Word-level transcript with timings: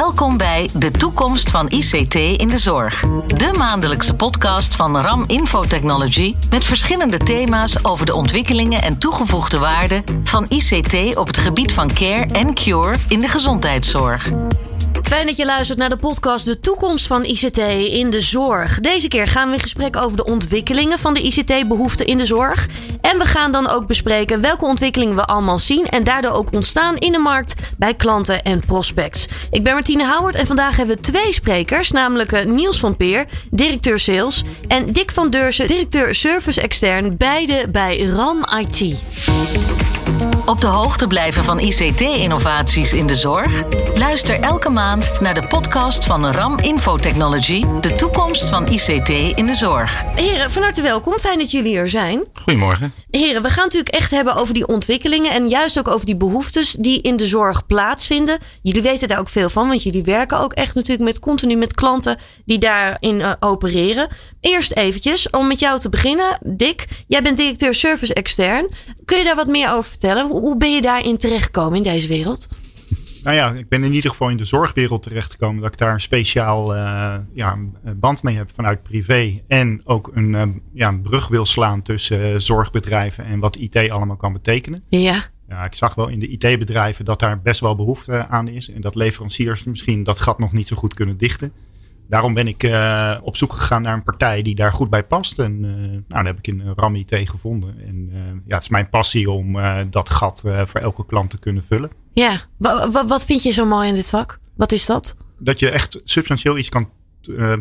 Welkom 0.00 0.36
bij 0.36 0.70
De 0.74 0.90
Toekomst 0.90 1.50
van 1.50 1.68
ICT 1.68 2.14
in 2.14 2.48
de 2.48 2.58
Zorg. 2.58 3.04
De 3.26 3.54
maandelijkse 3.58 4.14
podcast 4.14 4.76
van 4.76 4.96
RAM 4.96 5.24
Infotechnology 5.26 6.34
met 6.50 6.64
verschillende 6.64 7.18
thema's 7.18 7.76
over 7.82 8.06
de 8.06 8.14
ontwikkelingen 8.14 8.82
en 8.82 8.98
toegevoegde 8.98 9.58
waarde 9.58 10.02
van 10.24 10.46
ICT 10.48 11.16
op 11.16 11.26
het 11.26 11.36
gebied 11.36 11.72
van 11.72 11.92
care 11.92 12.26
en 12.32 12.54
cure 12.54 12.96
in 13.08 13.20
de 13.20 13.28
gezondheidszorg. 13.28 14.30
Fijn 15.10 15.26
dat 15.26 15.36
je 15.36 15.44
luistert 15.44 15.78
naar 15.78 15.88
de 15.88 15.96
podcast 15.96 16.44
De 16.44 16.60
Toekomst 16.60 17.06
van 17.06 17.24
ICT 17.24 17.58
in 17.88 18.10
de 18.10 18.20
Zorg. 18.20 18.80
Deze 18.80 19.08
keer 19.08 19.26
gaan 19.26 19.48
we 19.48 19.54
in 19.54 19.60
gesprek 19.60 19.96
over 19.96 20.16
de 20.16 20.24
ontwikkelingen 20.24 20.98
van 20.98 21.14
de 21.14 21.22
ICT-behoeften 21.22 22.06
in 22.06 22.18
de 22.18 22.26
zorg. 22.26 22.66
En 23.00 23.18
we 23.18 23.24
gaan 23.24 23.52
dan 23.52 23.68
ook 23.68 23.86
bespreken 23.86 24.40
welke 24.40 24.64
ontwikkelingen 24.64 25.16
we 25.16 25.24
allemaal 25.24 25.58
zien 25.58 25.86
en 25.88 26.04
daardoor 26.04 26.30
ook 26.30 26.52
ontstaan 26.52 26.96
in 26.96 27.12
de 27.12 27.18
markt 27.18 27.54
bij 27.78 27.94
klanten 27.94 28.42
en 28.42 28.60
prospects. 28.66 29.26
Ik 29.50 29.64
ben 29.64 29.72
Martine 29.72 30.06
Howard 30.06 30.34
en 30.34 30.46
vandaag 30.46 30.76
hebben 30.76 30.96
we 30.96 31.02
twee 31.02 31.32
sprekers, 31.32 31.90
namelijk 31.90 32.32
eh, 32.32 32.46
Niels 32.46 32.78
van 32.78 32.96
Peer, 32.96 33.26
directeur 33.50 33.98
sales, 33.98 34.42
en 34.68 34.92
Dick 34.92 35.10
van 35.10 35.30
Deursen, 35.30 35.66
directeur 35.66 36.14
service 36.14 36.60
extern, 36.60 37.16
beide 37.16 37.68
bij 37.70 38.00
RAM 38.00 38.44
IT. 38.58 38.94
Op 40.50 40.60
de 40.60 40.66
hoogte 40.66 41.06
blijven 41.06 41.44
van 41.44 41.60
ICT-innovaties 41.60 42.92
in 42.92 43.06
de 43.06 43.14
zorg? 43.14 43.62
Luister 43.94 44.40
elke 44.40 44.70
maand 44.70 44.99
naar 45.00 45.34
de 45.34 45.46
podcast 45.46 46.04
van 46.04 46.26
RAM 46.26 46.58
Infotechnology, 46.58 47.64
de 47.80 47.94
toekomst 47.94 48.48
van 48.48 48.66
ICT 48.68 49.08
in 49.08 49.46
de 49.46 49.54
zorg. 49.54 50.04
Heren, 50.14 50.50
van 50.50 50.62
harte 50.62 50.82
welkom. 50.82 51.18
Fijn 51.18 51.38
dat 51.38 51.50
jullie 51.50 51.76
er 51.76 51.88
zijn. 51.88 52.24
Goedemorgen. 52.32 52.90
Heren, 53.10 53.42
we 53.42 53.48
gaan 53.48 53.64
natuurlijk 53.64 53.94
echt 53.94 54.10
hebben 54.10 54.34
over 54.34 54.54
die 54.54 54.66
ontwikkelingen 54.66 55.30
en 55.30 55.48
juist 55.48 55.78
ook 55.78 55.88
over 55.88 56.06
die 56.06 56.16
behoeftes 56.16 56.72
die 56.72 57.00
in 57.00 57.16
de 57.16 57.26
zorg 57.26 57.66
plaatsvinden. 57.66 58.38
Jullie 58.62 58.82
weten 58.82 59.08
daar 59.08 59.18
ook 59.18 59.28
veel 59.28 59.50
van, 59.50 59.68
want 59.68 59.82
jullie 59.82 60.02
werken 60.02 60.38
ook 60.38 60.52
echt 60.52 60.74
natuurlijk 60.74 61.04
met 61.04 61.18
continu 61.18 61.56
met 61.56 61.74
klanten 61.74 62.18
die 62.44 62.58
daarin 62.58 63.14
uh, 63.14 63.32
opereren. 63.40 64.08
Eerst 64.40 64.72
eventjes, 64.72 65.30
om 65.30 65.46
met 65.46 65.58
jou 65.58 65.80
te 65.80 65.88
beginnen. 65.88 66.38
Dick, 66.42 66.84
jij 67.06 67.22
bent 67.22 67.36
directeur 67.36 67.74
service 67.74 68.14
extern. 68.14 68.68
Kun 69.04 69.18
je 69.18 69.24
daar 69.24 69.36
wat 69.36 69.46
meer 69.46 69.70
over 69.70 69.90
vertellen? 69.90 70.26
Hoe 70.26 70.56
ben 70.56 70.72
je 70.72 70.80
daarin 70.80 71.16
terechtgekomen 71.16 71.76
in 71.76 71.82
deze 71.82 72.08
wereld? 72.08 72.48
Nou 73.22 73.36
ja, 73.36 73.52
ik 73.52 73.68
ben 73.68 73.84
in 73.84 73.92
ieder 73.92 74.10
geval 74.10 74.28
in 74.28 74.36
de 74.36 74.44
zorgwereld 74.44 75.02
terechtgekomen. 75.02 75.62
Dat 75.62 75.72
ik 75.72 75.78
daar 75.78 75.92
een 75.92 76.00
speciaal 76.00 76.74
uh, 76.74 77.14
ja, 77.32 77.58
band 77.96 78.22
mee 78.22 78.36
heb 78.36 78.50
vanuit 78.54 78.82
privé. 78.82 79.42
En 79.48 79.80
ook 79.84 80.10
een, 80.14 80.32
uh, 80.32 80.42
ja, 80.72 80.88
een 80.88 81.02
brug 81.02 81.28
wil 81.28 81.46
slaan 81.46 81.80
tussen 81.80 82.32
uh, 82.32 82.38
zorgbedrijven 82.38 83.24
en 83.24 83.38
wat 83.38 83.56
IT 83.56 83.90
allemaal 83.90 84.16
kan 84.16 84.32
betekenen. 84.32 84.82
Ja. 84.88 85.22
Ja, 85.48 85.64
ik 85.64 85.74
zag 85.74 85.94
wel 85.94 86.08
in 86.08 86.18
de 86.18 86.28
IT-bedrijven 86.28 87.04
dat 87.04 87.20
daar 87.20 87.40
best 87.40 87.60
wel 87.60 87.76
behoefte 87.76 88.26
aan 88.26 88.48
is. 88.48 88.70
En 88.70 88.80
dat 88.80 88.94
leveranciers 88.94 89.64
misschien 89.64 90.04
dat 90.04 90.18
gat 90.18 90.38
nog 90.38 90.52
niet 90.52 90.68
zo 90.68 90.76
goed 90.76 90.94
kunnen 90.94 91.16
dichten 91.16 91.52
daarom 92.10 92.34
ben 92.34 92.48
ik 92.48 92.62
uh, 92.62 93.16
op 93.22 93.36
zoek 93.36 93.52
gegaan 93.52 93.82
naar 93.82 93.94
een 93.94 94.02
partij 94.02 94.42
die 94.42 94.54
daar 94.54 94.72
goed 94.72 94.90
bij 94.90 95.04
past. 95.04 95.38
En 95.38 95.52
uh, 95.52 95.70
nou, 95.70 96.02
daar 96.08 96.24
heb 96.24 96.38
ik 96.38 96.46
in 96.46 96.62
RAM 96.76 96.94
IT 96.94 97.14
gevonden. 97.14 97.74
En 97.86 98.10
uh, 98.12 98.18
ja, 98.46 98.54
het 98.54 98.62
is 98.62 98.68
mijn 98.68 98.88
passie 98.88 99.30
om 99.30 99.58
dat 99.90 100.08
gat 100.08 100.40
voor 100.66 100.80
elke 100.80 101.06
klant 101.06 101.30
te 101.30 101.38
kunnen 101.38 101.64
vullen. 101.64 101.90
Ja, 102.12 102.40
wat, 102.56 103.08
wat 103.08 103.24
vind 103.24 103.42
je 103.42 103.50
zo 103.50 103.66
mooi 103.66 103.88
in 103.88 103.94
dit 103.94 104.08
vak? 104.08 104.38
Wat 104.56 104.72
is 104.72 104.86
dat? 104.86 105.16
Dat 105.38 105.58
je 105.58 105.70
echt 105.70 106.00
substantieel 106.04 106.58
iets 106.58 106.68
kan 106.68 106.88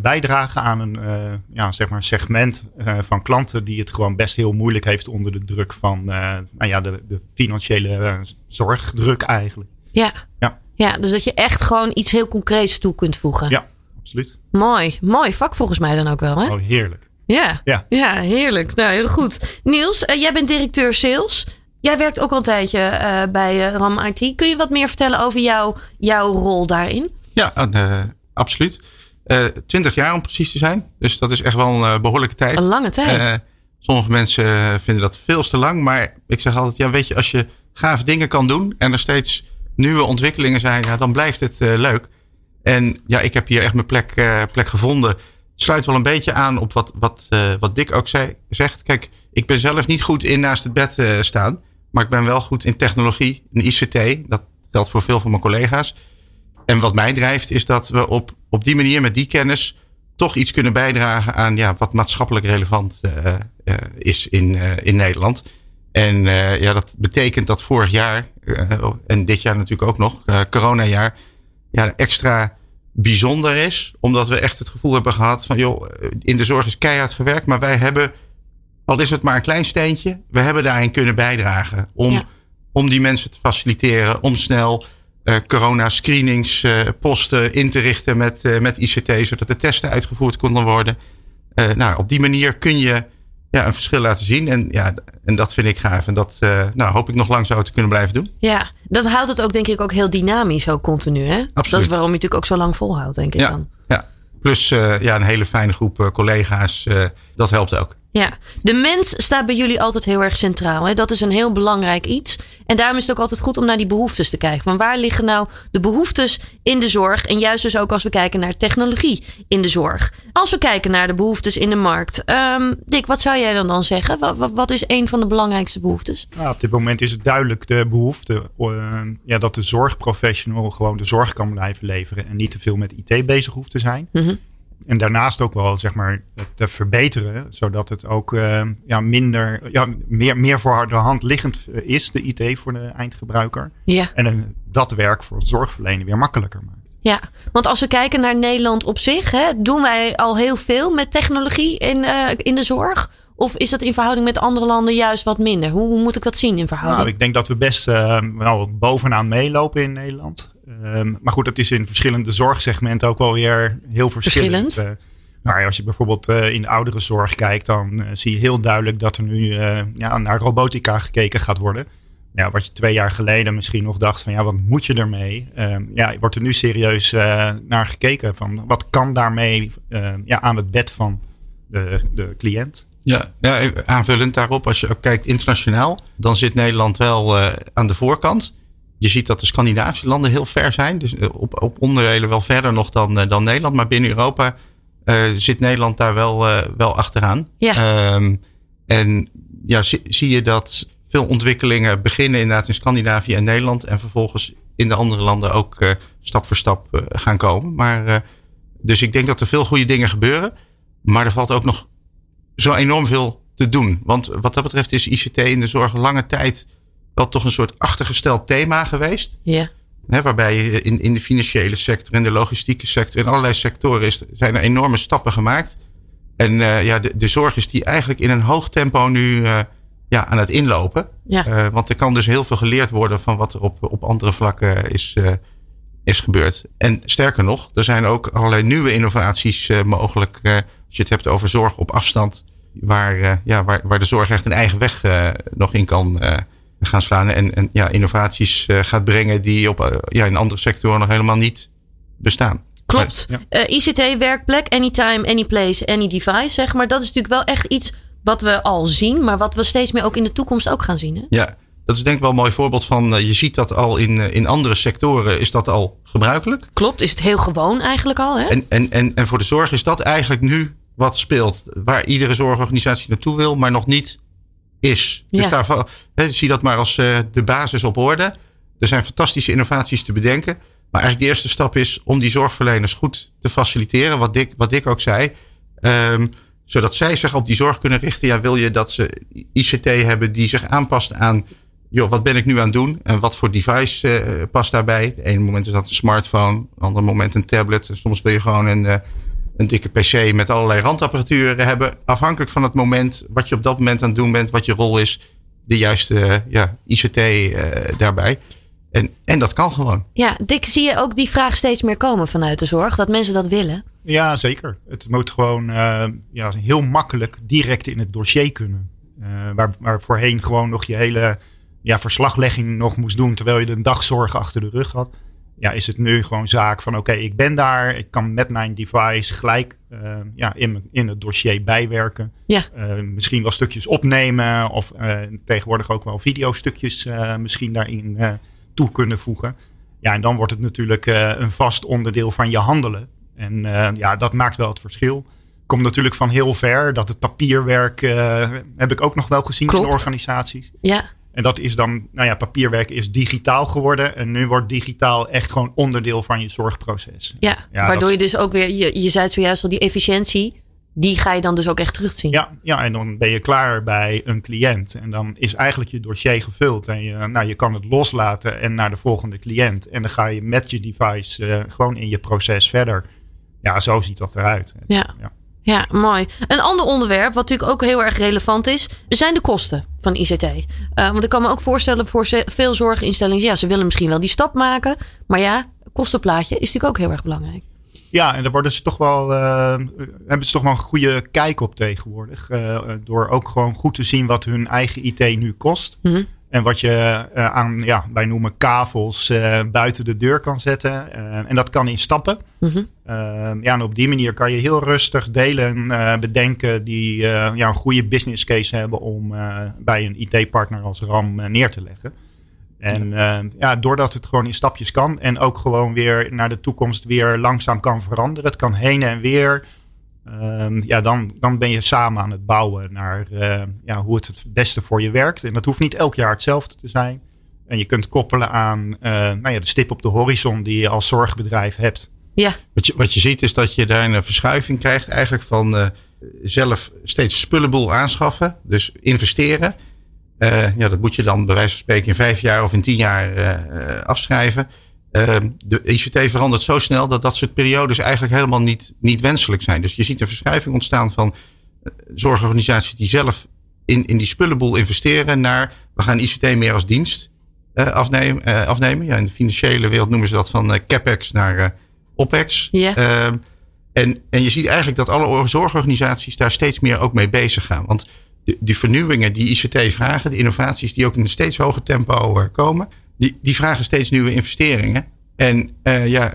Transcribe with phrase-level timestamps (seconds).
[0.02, 1.00] bijdragen aan een
[1.54, 2.64] ja, zeg maar segment
[3.08, 6.82] van klanten die het gewoon best heel moeilijk heeft onder de druk van nou ja,
[6.82, 9.70] de, de financiële zorgdruk eigenlijk.
[9.92, 10.12] Ja.
[10.40, 10.60] ja.
[10.76, 13.50] Ja, dus dat je echt gewoon iets heel concreets toe kunt voegen.
[13.50, 13.68] Ja,
[14.00, 14.38] absoluut.
[14.52, 16.54] Mooi, mooi vak volgens mij dan ook wel, hè?
[16.54, 17.10] Oh, heerlijk.
[17.26, 17.86] Ja, ja.
[17.90, 18.76] ja heerlijk.
[18.76, 19.60] Nou, heel goed.
[19.64, 21.48] Niels, jij bent directeur sales.
[21.82, 24.36] Jij werkt ook al een tijdje uh, bij uh, RAM IT.
[24.36, 27.12] Kun je wat meer vertellen over jou, jouw rol daarin?
[27.34, 27.54] Ja,
[28.34, 28.82] absoluut.
[29.66, 30.92] Twintig jaar om precies te zijn.
[31.00, 32.58] Dus dat is echt wel een behoorlijke tijd.
[32.58, 33.42] Een lange tijd.
[33.80, 35.82] sommige mensen vinden dat veel te lang.
[35.82, 39.00] Maar ik zeg altijd, ja, weet je, als je gaaf dingen kan doen en er
[39.00, 39.44] steeds
[39.76, 42.10] nieuwe ontwikkelingen zijn, ja, dan blijft het leuk.
[42.64, 44.14] En ja, ik heb hier echt mijn plek,
[44.52, 45.10] plek gevonden.
[45.10, 45.18] Het
[45.68, 47.28] sluit wel een beetje aan op wat, wat,
[47.60, 48.84] wat Dick ook zei, zegt.
[48.84, 51.60] Kijk, ik ben zelf niet goed in naast het bed uh, staan.
[51.92, 54.30] Maar ik ben wel goed in technologie, in ICT.
[54.30, 54.42] Dat
[54.72, 55.96] geldt voor veel van mijn collega's.
[56.66, 59.78] En wat mij drijft is dat we op, op die manier met die kennis
[60.16, 63.02] toch iets kunnen bijdragen aan ja, wat maatschappelijk relevant
[63.98, 65.44] is in, in Nederland.
[65.92, 66.24] En
[66.62, 68.28] ja, dat betekent dat vorig jaar,
[69.08, 71.18] en dit jaar natuurlijk ook nog, coronajaar,
[71.72, 72.58] ja, extra
[72.94, 73.94] bijzonder is.
[74.00, 75.90] Omdat we echt het gevoel hebben gehad van, joh,
[76.20, 78.12] in de zorg is keihard gewerkt, maar wij hebben,
[78.90, 82.24] al is het maar een klein steentje, we hebben daarin kunnen bijdragen om, ja.
[82.72, 84.86] om die mensen te faciliteren, om snel
[85.24, 89.90] uh, corona screenings uh, posten in te richten met, uh, met ICT, zodat de testen
[89.90, 90.98] uitgevoerd konden worden.
[91.76, 93.04] nou, op die manier kun je
[93.52, 94.48] ja, een verschil laten zien.
[94.48, 94.94] En, ja,
[95.26, 96.08] en dat vind ik gaaf.
[96.08, 98.28] En dat uh, nou, hoop ik nog lang zo te kunnen blijven doen.
[98.38, 101.26] Ja, dat houdt het ook denk ik ook heel dynamisch, ook continu.
[101.26, 101.40] Hè?
[101.40, 101.72] Absoluut.
[101.72, 103.68] Dat is waarom je natuurlijk ook zo lang volhoudt, denk ik ja, dan.
[103.88, 104.08] Ja,
[104.42, 106.88] plus uh, ja, een hele fijne groep uh, collega's.
[107.36, 107.98] dat helpt ook.
[108.12, 108.30] Ja,
[108.62, 110.86] de mens staat bij jullie altijd heel erg centraal.
[110.86, 110.94] Hè?
[110.94, 112.38] Dat is een heel belangrijk iets.
[112.66, 114.64] En daarom is het ook altijd goed om naar die behoeftes te kijken.
[114.64, 117.26] Van waar liggen nou de behoeftes in de zorg?
[117.26, 120.14] En juist dus ook als we kijken naar technologie in de zorg.
[120.34, 122.24] Als we kijken naar de behoeftes in de markt.
[122.26, 124.20] Um, Dick, wat zou jij dan dan zeggen?
[124.20, 126.28] Wat, wat, wat is een van de belangrijkste behoeftes?
[126.38, 130.98] Nou, op dit moment is het duidelijk de behoefte uh, ja, dat de zorgprofessional gewoon
[130.98, 132.28] de zorg kan blijven leveren.
[132.28, 134.10] En niet te veel met IT bezig hoeft te zijn.
[134.12, 134.40] Mm -hmm
[134.86, 136.22] en daarnaast ook wel zeg maar
[136.56, 141.68] te verbeteren, zodat het ook uh, ja, minder, ja, meer, meer voor de hand liggend
[141.84, 143.72] is, de IT voor de eindgebruiker.
[143.84, 144.06] Ja.
[144.14, 144.34] En uh,
[144.72, 146.78] dat werk voor het zorgverlenen weer makkelijker maakt.
[147.02, 147.20] Ja,
[147.52, 151.12] want als we kijken naar Nederland op zich, hè, doen wij al heel veel met
[151.12, 153.12] technologie in, uh, in de zorg?
[153.36, 155.70] Of is dat in verhouding met andere landen juist wat minder?
[155.70, 157.02] Hoe, hoe moet ik dat zien in verhouding?
[157.02, 160.54] Nou, ik denk dat we best wel bovenaan meelopen in Nederland.
[160.70, 164.64] Um, maar goed, dat is in verschillende zorgsegmenten ook wel weer heel verschillend.
[164.64, 165.00] verschillend?
[165.00, 165.06] Uh,
[165.44, 168.62] nou, als je bijvoorbeeld uh, in de oudere zorg kijkt, dan uh, zie je heel
[168.62, 169.54] duidelijk dat er nu
[169.96, 171.88] ja, naar robotica gekeken gaat worden.
[172.36, 175.48] Ja, wat je twee jaar geleden misschien nog dacht van ja, wat moet je ermee?
[175.56, 177.12] Ehm, ja, wordt er nu serieus
[177.68, 179.72] naar gekeken van wat kan daarmee
[180.26, 181.22] ja, aan het bed van
[181.68, 182.90] de, de cliënt?
[183.02, 187.38] Ja, ja, aanvullend daarop, als je ook kijkt internationaal, dan zit Nederland wel
[187.74, 188.54] aan de voorkant.
[189.00, 190.98] Je ziet dat de Scandinavische landen heel ver zijn.
[190.98, 193.76] Dus op, op onderdelen wel verder nog dan, dan Nederland.
[193.76, 194.56] Maar binnen Europa
[195.36, 196.40] zit Nederland daar wel,
[196.78, 197.48] wel achteraan.
[197.58, 197.76] Ja.
[197.76, 198.36] Ehm,
[198.86, 199.30] en
[199.66, 203.84] ja, zie, zie, je dat veel ontwikkelingen beginnen inderdaad in Scandinavië en Nederland.
[203.84, 207.76] En vervolgens in de andere landen ook stap voor stap gaan komen.
[207.76, 208.24] Maar
[208.82, 210.54] dus ik denk dat er veel goede dingen gebeuren.
[211.02, 211.88] Maar er valt ook nog
[212.56, 214.00] zo enorm veel te doen.
[214.04, 216.68] Want wat dat betreft is ICT in de zorg lange tijd
[217.20, 219.40] wel toch een soort achtergesteld thema geweest.
[219.44, 219.70] Ja.
[220.08, 224.56] waarbij in, in de financiële sector, in de logistieke sector, in allerlei sectoren is, zijn
[224.56, 225.76] er enorme stappen gemaakt.
[226.36, 229.60] En uh, ja, de, de zorg is die eigenlijk in een hoog tempo nu uh,
[230.10, 231.08] ja, aan het inlopen.
[231.26, 231.48] Ja.
[231.48, 234.34] Uh, want er kan dus heel veel geleerd worden van wat er op, op andere
[234.34, 235.16] vlakken is,
[236.04, 236.66] is gebeurd.
[236.78, 240.40] En sterker nog, er zijn ook allerlei nieuwe innovaties mogelijk.
[240.44, 242.44] als je het hebt over zorg op afstand
[242.74, 245.04] waar, ja, waar, waar de zorg echt een eigen weg
[245.56, 246.20] nog in kan
[246.80, 247.30] gaan slaan.
[247.30, 251.70] En, en ja, innovaties gaat brengen die op, ja, in andere sectoren nog helemaal niet
[252.18, 252.64] bestaan.
[252.86, 253.28] Klopt.
[253.30, 253.68] Ja.
[253.68, 256.88] ICT-werkplek, anytime, anyplace, any device, zeg maar.
[256.88, 257.94] Dat is natuurlijk wel echt iets
[258.24, 260.98] wat we al zien, maar wat we steeds meer ook in de toekomst ook gaan
[260.98, 261.16] zien.
[261.16, 261.22] Hè?
[261.30, 261.56] Ja,
[261.86, 263.26] dat is denk ik wel een mooi voorbeeld van.
[263.26, 266.66] je ziet dat al in, in andere sectoren is dat al gebruikelijk.
[266.74, 268.40] Klopt, is het heel gewoon eigenlijk al.
[268.40, 268.48] Hè?
[268.48, 271.64] En, en, en, en voor de zorg is dat eigenlijk nu wat speelt.
[271.66, 274.20] Waar iedere zorgorganisatie naartoe wil, maar nog niet
[274.80, 275.26] is.
[275.30, 275.50] Dus Ja.
[275.50, 275.88] daarvan,
[276.28, 278.36] zie dat maar als uh, de basis op orde.
[278.80, 280.58] Er zijn fantastische innovaties te bedenken.
[280.92, 284.20] Maar eigenlijk de eerste stap is om die zorgverleners goed te faciliteren.
[284.20, 285.32] Wat Dick, wat Dick ook zei.
[285.82, 286.30] Um,
[286.66, 288.28] zodat zij zich op die zorg kunnen richten.
[288.28, 289.10] Ja, wil je dat ze
[289.54, 291.46] ICT hebben die zich aanpast aan.
[291.90, 293.00] Joh, wat ben ik nu aan het doen?
[293.04, 295.14] En wat voor device uh, past daarbij?
[295.16, 296.58] De ene moment is dat een smartphone.
[296.58, 297.90] Een ander moment een tablet.
[297.92, 298.96] Soms wil je gewoon een, uh,
[299.58, 301.94] een dikke PC met allerlei randapparatuur hebben.
[302.06, 304.50] Afhankelijk van het moment wat je op dat moment aan het doen bent.
[304.50, 305.20] Wat je rol is.
[305.70, 307.20] De juiste uh, ja, ICT
[307.98, 308.38] daarbij.
[308.92, 310.06] En, en dat kan gewoon.
[310.14, 312.96] Ja, Dick, zie je ook die vraag steeds meer komen vanuit de zorg?
[312.96, 313.84] Dat mensen dat willen?
[314.04, 314.78] Ja, zeker.
[314.88, 318.90] Het moet gewoon uh, ja, heel makkelijk direct in het dossier kunnen.
[319.22, 321.38] Uh, waar, waar voorheen gewoon nog je hele
[321.82, 325.10] ja, verslaglegging nog moest doen terwijl je de dagzorg achter de rug had.
[325.60, 327.96] Ja, is het nu gewoon zaak van oké, okay, ik ben daar.
[327.96, 332.32] Ik kan met mijn device gelijk uh, ja, in, in het dossier bijwerken.
[332.46, 332.64] Ja.
[333.04, 334.92] misschien wel stukjes opnemen of
[335.46, 337.08] tegenwoordig ook wel videostukjes
[337.40, 338.40] misschien daarin
[338.74, 339.56] toe kunnen voegen.
[340.00, 343.10] Ja, en dan wordt het natuurlijk een vast onderdeel van je handelen.
[343.36, 343.62] En
[343.98, 345.26] ja, dat maakt wel het verschil.
[345.66, 346.94] Komt natuurlijk van heel ver.
[346.94, 348.00] Dat het papierwerk
[348.78, 349.86] heb ik ook nog wel gezien Klopt.
[349.86, 350.72] in organisaties.
[350.82, 351.04] Ja.
[351.32, 354.16] En dat is dan, nou ja, papierwerk is digitaal geworden.
[354.16, 357.36] En nu wordt digitaal echt gewoon onderdeel van je zorgproces.
[357.40, 358.12] Ja, ja waardoor dat...
[358.12, 360.62] je dus ook weer, je, je zei het zojuist al, die efficiëntie,
[360.94, 362.32] die ga je dan dus ook echt terugzien.
[362.32, 364.94] Ja, ja, en dan ben je klaar bij een cliënt.
[364.94, 366.88] En dan is eigenlijk je dossier gevuld.
[366.88, 369.90] En je, nou, je kan het loslaten en naar de volgende cliënt.
[369.90, 373.06] En dan ga je met je device uh, gewoon in je proces verder.
[373.62, 374.76] Ja, zo ziet dat eruit.
[374.88, 375.16] Ja.
[375.20, 375.32] ja.
[375.70, 376.26] Ja, mooi.
[376.48, 380.44] Een ander onderwerp, wat natuurlijk ook heel erg relevant is, zijn de kosten van ICT.
[380.44, 380.64] Uh,
[380.96, 384.30] want ik kan me ook voorstellen voor veel zorginstellingen, ja, ze willen misschien wel die
[384.30, 384.96] stap maken.
[385.28, 387.64] Maar ja, kostenplaatje is natuurlijk ook heel erg belangrijk.
[388.12, 389.78] Ja, en daar worden ze toch wel, uh,
[390.28, 392.50] hebben ze toch wel een goede kijk op tegenwoordig.
[392.50, 395.98] Uh, door ook gewoon goed te zien wat hun eigen IT nu kost.
[396.02, 396.28] Mm -hmm.
[396.50, 401.10] En wat je uh, aan, ja, wij noemen kavels uh, buiten de deur kan zetten.
[401.16, 402.38] Uh, en dat kan in stappen.
[402.60, 402.88] Mm -hmm.
[403.62, 405.88] ja, en op die manier kan je heel rustig delen
[406.20, 409.34] bedenken die ja, een goede business case hebben om
[409.78, 412.14] bij een IT-partner als RAM neer te leggen.
[412.78, 413.14] En
[413.60, 417.38] ja, doordat het gewoon in stapjes kan en ook gewoon weer naar de toekomst weer
[417.38, 418.50] langzaam kan veranderen.
[418.50, 419.66] Het kan heen en weer.
[420.28, 424.28] Um, ja, dan, dan ben je samen aan het bouwen naar uh, ja, hoe het
[424.28, 425.44] het beste voor je werkt.
[425.44, 427.22] En dat hoeft niet elk jaar hetzelfde te zijn.
[427.68, 430.90] En je kunt koppelen aan uh, nou ja, de stip op de horizon die je
[430.90, 432.12] als zorgbedrijf hebt.
[432.34, 432.56] Ja.
[432.74, 435.88] Wat, je, wat je ziet is dat je daar een verschuiving krijgt eigenlijk van uh,
[436.44, 438.58] zelf steeds spullenboel aanschaffen.
[438.64, 439.76] Dus investeren.
[440.78, 442.96] ja, dat moet je dan bij wijze van spreken in vijf jaar of in tien
[442.96, 444.68] jaar afschrijven.
[445.12, 449.62] Uh, de ICT verandert zo snel dat dat soort periodes eigenlijk helemaal niet, niet wenselijk
[449.62, 449.82] zijn.
[449.82, 451.34] Dus je ziet een verschuiving ontstaan van
[452.16, 453.48] zorgorganisaties die zelf
[453.86, 457.30] in, in die spullenboel investeren naar we gaan ICT meer als dienst
[457.76, 458.44] uh, afnemen.
[458.48, 459.06] Uh, afnemen.
[459.06, 461.76] Ja, in de financiële wereld noemen ze dat van CapEx naar
[462.16, 462.70] OPEX.
[462.72, 463.36] Ehm,
[463.94, 467.86] en, en je ziet eigenlijk dat alle zorgorganisaties daar steeds meer ook mee bezig gaan.
[467.86, 468.06] Want
[468.44, 472.50] de, die vernieuwingen die ICT vragen, de innovaties die ook in een steeds hoger tempo
[472.52, 472.88] komen,
[473.20, 475.06] die, die vragen steeds nieuwe investeringen.
[475.36, 476.34] En uh, ja,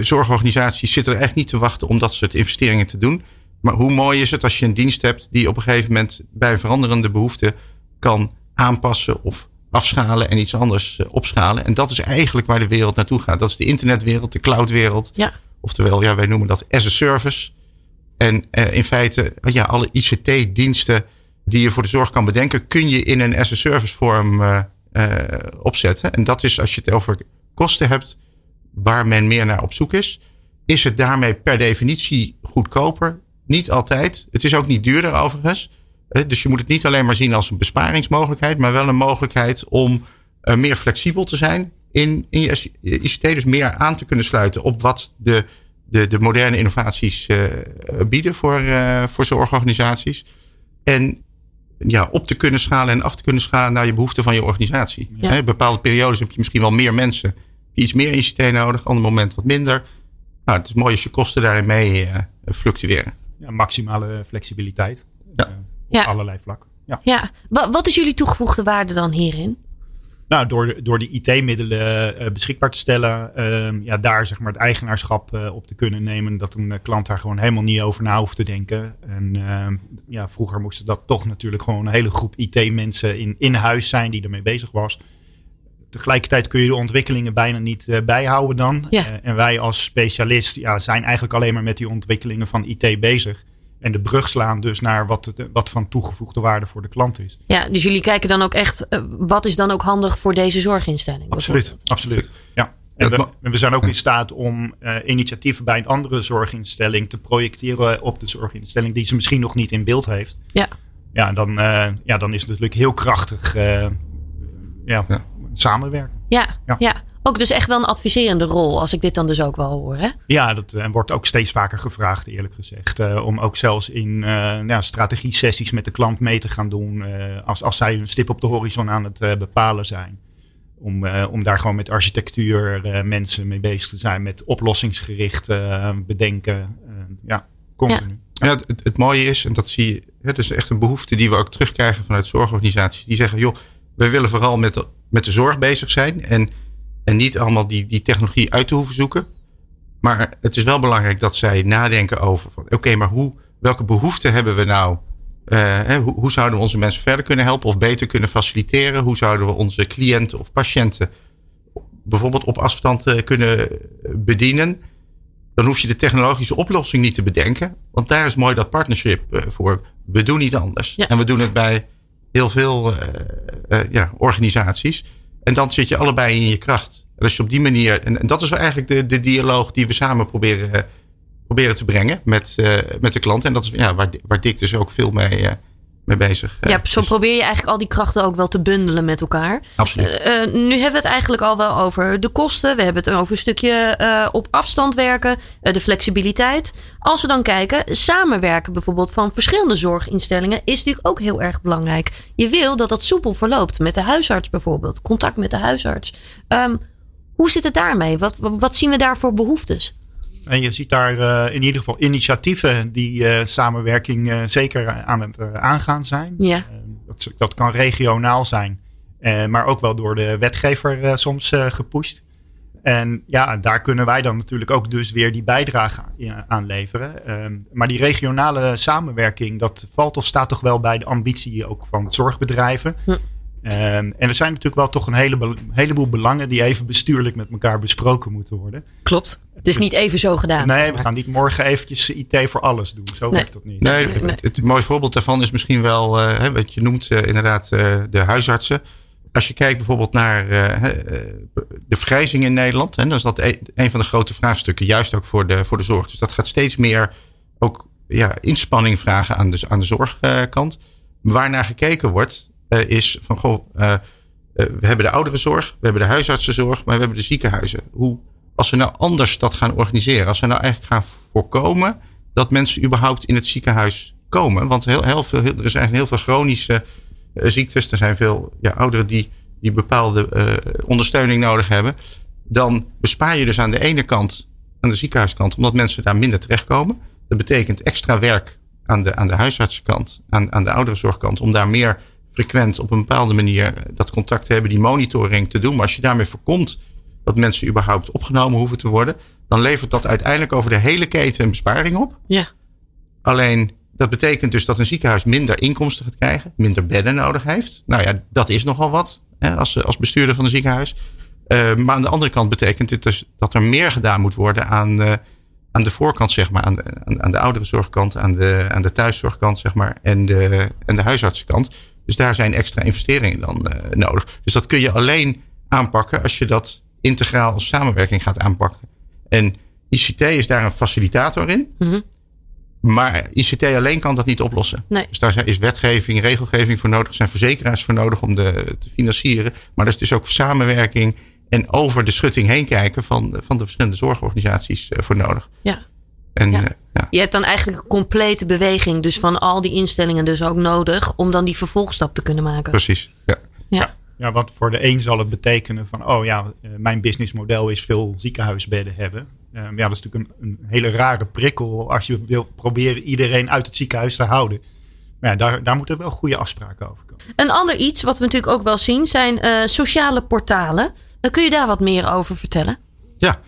[0.00, 3.22] zorgorganisaties zitten er echt niet te wachten om dat soort investeringen te doen.
[3.60, 6.20] Maar hoe mooi is het als je een dienst hebt die op een gegeven moment
[6.30, 7.54] bij veranderende behoefte
[7.98, 11.64] kan aanpassen of afschalen en iets anders opschalen.
[11.64, 13.38] En dat is eigenlijk waar de wereld naartoe gaat.
[13.38, 15.10] Dat is de internetwereld, de cloudwereld.
[15.14, 15.32] Ja.
[15.60, 17.50] Oftewel, ja, wij noemen dat as a service.
[18.16, 21.04] En in feite, ja, alle ICT-diensten
[21.44, 24.40] die je voor de zorg kan bedenken, kun je in een as a service vorm
[25.62, 26.12] opzetten.
[26.12, 27.16] En dat is als je het over
[27.54, 28.16] kosten hebt,
[28.74, 30.20] waar men meer naar op zoek is.
[30.66, 33.20] Is het daarmee per definitie goedkoper?
[33.46, 34.26] Niet altijd.
[34.30, 35.70] Het is ook niet duurder overigens.
[36.26, 39.64] Dus je moet het niet alleen maar zien als een besparingsmogelijkheid, maar wel een mogelijkheid
[39.68, 40.04] om
[40.42, 43.22] uh, meer flexibel te zijn in, in je ICT.
[43.22, 45.44] Dus meer aan te kunnen sluiten op wat de,
[45.84, 47.26] de, de moderne innovaties
[48.08, 50.24] bieden voor, uh, voor zorgorganisaties.
[50.84, 51.22] En
[51.78, 54.44] ja, op te kunnen schalen en af te kunnen schalen naar je behoeften van je
[54.44, 55.10] organisatie.
[55.16, 55.42] Ja.
[55.42, 57.34] Bepaalde periodes heb je misschien wel meer mensen
[57.78, 59.82] iets meer ICT nodig, ander moment wat minder.
[60.44, 63.14] Nou, het is mooi als je kosten daarin mee uh, fluctueren.
[63.38, 65.06] Ja, maximale flexibiliteit.
[65.36, 65.46] Ja.
[65.48, 65.54] Uh,
[65.88, 66.04] op ja.
[66.04, 66.68] allerlei vlakken.
[66.84, 67.00] Ja.
[67.02, 67.30] ja.
[67.48, 69.56] Wat is jullie toegevoegde waarde dan hierin?
[70.28, 74.60] Nou, door, door die IT-middelen uh, beschikbaar te stellen, uh, ja, daar zeg maar het
[74.60, 76.36] eigenaarschap uh, op te kunnen nemen.
[76.36, 78.96] Dat een klant daar gewoon helemaal niet over na hoeft te denken.
[79.00, 83.54] En ehm, ja, vroeger moesten dat toch natuurlijk gewoon een hele groep IT-mensen in, in
[83.54, 84.98] huis zijn die ermee bezig was
[85.90, 88.86] tegelijkertijd kun je de ontwikkelingen bijna niet uh, bijhouden dan.
[88.90, 89.06] Ja.
[89.06, 93.00] Uh, en wij als specialist ja, zijn eigenlijk alleen maar met die ontwikkelingen van IT
[93.00, 93.44] bezig.
[93.80, 97.38] En de brug slaan dus naar wat, wat van toegevoegde waarde voor de klant is.
[97.46, 100.60] Ja, dus jullie kijken dan ook echt, uh, wat is dan ook handig voor deze
[100.60, 101.30] zorginstelling?
[101.30, 102.30] Absoluut, absoluut.
[102.54, 102.74] Ja.
[102.96, 104.74] En we, we, zijn ook in staat om
[105.06, 109.72] initiatieven bij een andere zorginstelling te projecteren op de zorginstelling die ze misschien nog niet
[109.72, 110.38] in beeld heeft.
[110.52, 110.68] Ja.
[111.12, 111.52] Ja, dan,
[112.04, 113.90] ja, dan is het natuurlijk heel krachtig ja,
[114.84, 116.16] ja samenwerken.
[116.28, 116.46] Ja,
[116.78, 119.70] ja, ook dus echt wel een adviserende rol, als ik dit dan dus ook wel
[119.70, 119.96] hoor.
[119.96, 120.08] Hè?
[120.26, 123.00] Ja, dat en wordt ook steeds vaker gevraagd, eerlijk gezegd.
[123.00, 126.96] Uh, om ook zelfs in uh, ja, strategie-sessies met de klant mee te gaan doen.
[126.96, 130.18] Uh, als, als zij een stip op de horizon aan het bepalen zijn.
[130.80, 134.22] Om, om daar gewoon met architectuur mensen mee bezig te zijn.
[134.22, 135.46] Met oplossingsgericht
[136.06, 136.76] bedenken.
[137.26, 137.46] ja,
[137.76, 138.18] continu.
[138.32, 141.16] Ja, ja het, het, mooie is, en dat zie je, het is echt een behoefte
[141.16, 143.04] die we ook terugkrijgen vanuit zorgorganisaties.
[143.04, 143.54] Die zeggen, joh,
[143.96, 144.74] we willen vooral met
[145.08, 146.24] met de zorg bezig zijn.
[146.24, 146.50] En,
[147.08, 149.26] en niet allemaal die, die technologie uit te hoeven zoeken.
[150.00, 154.56] Maar het is wel belangrijk dat zij nadenken over: oké, maar hoe, welke behoeften hebben
[154.56, 154.96] we nou?
[155.46, 159.02] Uh, hoe, hoe, zouden we onze mensen verder kunnen helpen of beter kunnen faciliteren?
[159.02, 161.10] Hoe zouden we onze cliënten of patiënten
[162.04, 163.68] bijvoorbeeld op afstand uh, kunnen
[164.14, 164.80] bedienen?
[165.54, 167.76] Dan hoef je de technologische oplossing niet te bedenken.
[167.92, 169.80] Want daar is mooi dat partnership uh, voor.
[170.06, 170.94] We doen niet anders.
[170.96, 171.08] Ja.
[171.08, 171.86] En we doen het bij
[172.32, 172.92] heel veel
[173.68, 175.04] uh, ja, organisaties.
[175.42, 177.06] En dan zit je allebei in je kracht.
[177.16, 178.02] En als je op die manier.
[178.02, 180.86] En, en dat is eigenlijk de, de dialoog die we samen proberen,
[181.46, 182.54] proberen te brengen met,
[183.00, 183.44] met de klant.
[183.44, 185.48] En dat is ja, waar, waar Dick dus ook veel mee
[186.08, 186.56] mee bezig.
[186.60, 189.60] Ja, zo dus- probeer je eigenlijk al die krachten ook wel te bundelen met elkaar.
[189.76, 190.20] Absoluut.
[190.26, 192.76] Uh, nu hebben we het eigenlijk al wel over de kosten.
[192.76, 196.72] We hebben het over een stukje uh, op afstand werken, uh, de flexibiliteit.
[196.98, 202.10] Als we dan kijken, samenwerken bijvoorbeeld van verschillende zorginstellingen is natuurlijk ook heel erg belangrijk.
[202.36, 206.14] Je wil dat dat soepel verloopt met de huisarts bijvoorbeeld, contact met de huisarts.
[206.48, 206.78] Um,
[207.34, 208.18] hoe zit het daarmee?
[208.18, 209.97] Wat, wat zien we daar voor behoeftes?
[210.48, 215.20] En je ziet daar uh, in ieder geval initiatieven die uh, samenwerking uh, zeker aan
[215.20, 216.34] het aangaan zijn.
[216.38, 216.62] Ja.
[217.06, 218.80] Dat, dat, kan regionaal zijn,
[219.48, 222.22] maar ook wel door de wetgever soms gepusht.
[222.82, 226.02] En ja, daar kunnen wij dan natuurlijk ook dus weer die bijdrage
[226.48, 227.26] aan leveren.
[227.26, 231.86] Ehm, maar die regionale samenwerking, dat valt of staat toch wel bij de ambitie ook
[231.90, 232.96] van zorgbedrijven.
[233.04, 233.16] Hm.
[233.62, 237.50] Um, en er zijn natuurlijk wel toch een hele, heleboel belangen die even bestuurlijk met
[237.50, 238.84] elkaar besproken moeten worden.
[239.02, 239.40] Klopt.
[239.54, 240.66] Het is niet even zo gedaan.
[240.66, 243.08] Nee, we gaan niet morgen eventjes IT voor alles doen.
[243.16, 243.80] Zo werkt dat niet.
[243.80, 247.70] Nee, Het, het, mooie voorbeeld daarvan is misschien wel, uh, wat je noemt uh, inderdaad
[247.72, 248.82] uh, de huisartsen.
[249.32, 253.90] Als je kijkt bijvoorbeeld naar de vergrijzing in Nederland, hè, dan is dat een, een,
[253.90, 256.08] van de grote vraagstukken, juist ook voor de, voor de zorg.
[256.08, 257.14] Dus dat gaat steeds meer
[257.58, 260.78] ook ja, inspanning vragen aan de, aan de zorgkant.
[261.20, 263.94] Waarnaar gekeken wordt, uh, is van goh, uh,
[264.52, 267.80] we hebben de ouderenzorg, we hebben de huisartsenzorg, maar we hebben de ziekenhuizen.
[267.90, 268.18] Hoe,
[268.54, 272.00] als we nou anders dat gaan organiseren, als we nou eigenlijk gaan voorkomen
[272.34, 274.66] dat mensen überhaupt in het ziekenhuis komen.
[274.66, 276.84] Want heel, heel veel, er zijn heel veel chronische
[277.34, 280.28] ziektes, er zijn veel ja, ouderen die, die bepaalde
[280.84, 281.96] ondersteuning nodig hebben.
[282.44, 284.48] Dan bespaar je dus aan de ene kant,
[284.80, 286.98] aan de ziekenhuiskant, omdat mensen daar minder terechtkomen.
[287.28, 291.68] Dat betekent extra werk aan de, aan de huisartsenkant, aan, aan de ouderenzorgkant, om daar
[291.68, 292.00] meer
[292.38, 295.72] frequent op een bepaalde manier dat contact te hebben, die monitoring te doen.
[295.72, 296.78] Maar als je daarmee voorkomt
[297.24, 299.16] dat mensen überhaupt opgenomen hoeven te worden,
[299.48, 302.18] dan levert dat uiteindelijk over de hele keten een besparing op.
[302.26, 302.48] Ja.
[303.22, 307.82] Alleen dat betekent dus dat een ziekenhuis minder inkomsten gaat krijgen, minder bedden nodig heeft.
[307.86, 310.94] Nou ja, dat is nogal wat hè, als, als bestuurder van een ziekenhuis.
[311.48, 314.68] Uh, maar aan de andere kant betekent dit dus dat er meer gedaan moet worden
[314.68, 315.12] aan, uh,
[315.72, 316.62] aan de voorkant, zeg maar.
[316.62, 319.98] Aan de, aan, aan de ouderenzorgkant, aan de, aan de thuiszorgkant, zeg maar.
[320.02, 321.70] En de, en de huisartsenkant.
[322.08, 324.40] Dus daar zijn extra investeringen dan uh, nodig.
[324.44, 328.88] Dus dat kun je alleen aanpakken als je dat integraal als samenwerking gaat aanpakken.
[329.28, 329.54] En
[329.88, 331.74] ICT is daar een facilitator in.
[331.78, 332.02] Mm -hmm.
[332.80, 334.84] Maar ICT alleen kan dat niet oplossen.
[334.88, 335.06] Nee.
[335.08, 337.08] Dus daar is wetgeving, regelgeving voor nodig.
[337.08, 339.52] Er zijn verzekeraars voor nodig om de, te financieren.
[339.74, 341.16] Maar er is dus ook samenwerking
[341.48, 345.48] en over de schutting heen kijken van, van de verschillende zorgorganisaties voor nodig.
[345.62, 345.86] Ja.
[346.38, 346.60] En, Ja.
[346.60, 347.06] uh, ja.
[347.10, 351.12] Je hebt dan eigenlijk een complete beweging, dus van al die instellingen dus ook nodig
[351.16, 352.70] om dan die vervolgstap te kunnen maken.
[352.70, 353.10] Precies.
[353.26, 353.36] Ja.
[353.68, 353.96] Ja.
[354.16, 357.84] Ja, want voor de een zal het betekenen van, oh ja, uh, mijn businessmodel is
[357.84, 359.28] veel ziekenhuisbedden hebben.
[359.52, 363.50] Uh, ja, dat is natuurlijk een, een, hele rare prikkel als je wil proberen iedereen
[363.50, 364.62] uit het ziekenhuis te houden.
[365.20, 367.24] Maar ja, daar, daar moeten wel goede afspraken over komen.
[367.36, 370.94] Een ander iets wat we natuurlijk ook wel zien zijn uh, sociale portalen.
[371.20, 372.78] Dan kun je daar wat meer over vertellen?
[373.16, 373.40] Ja,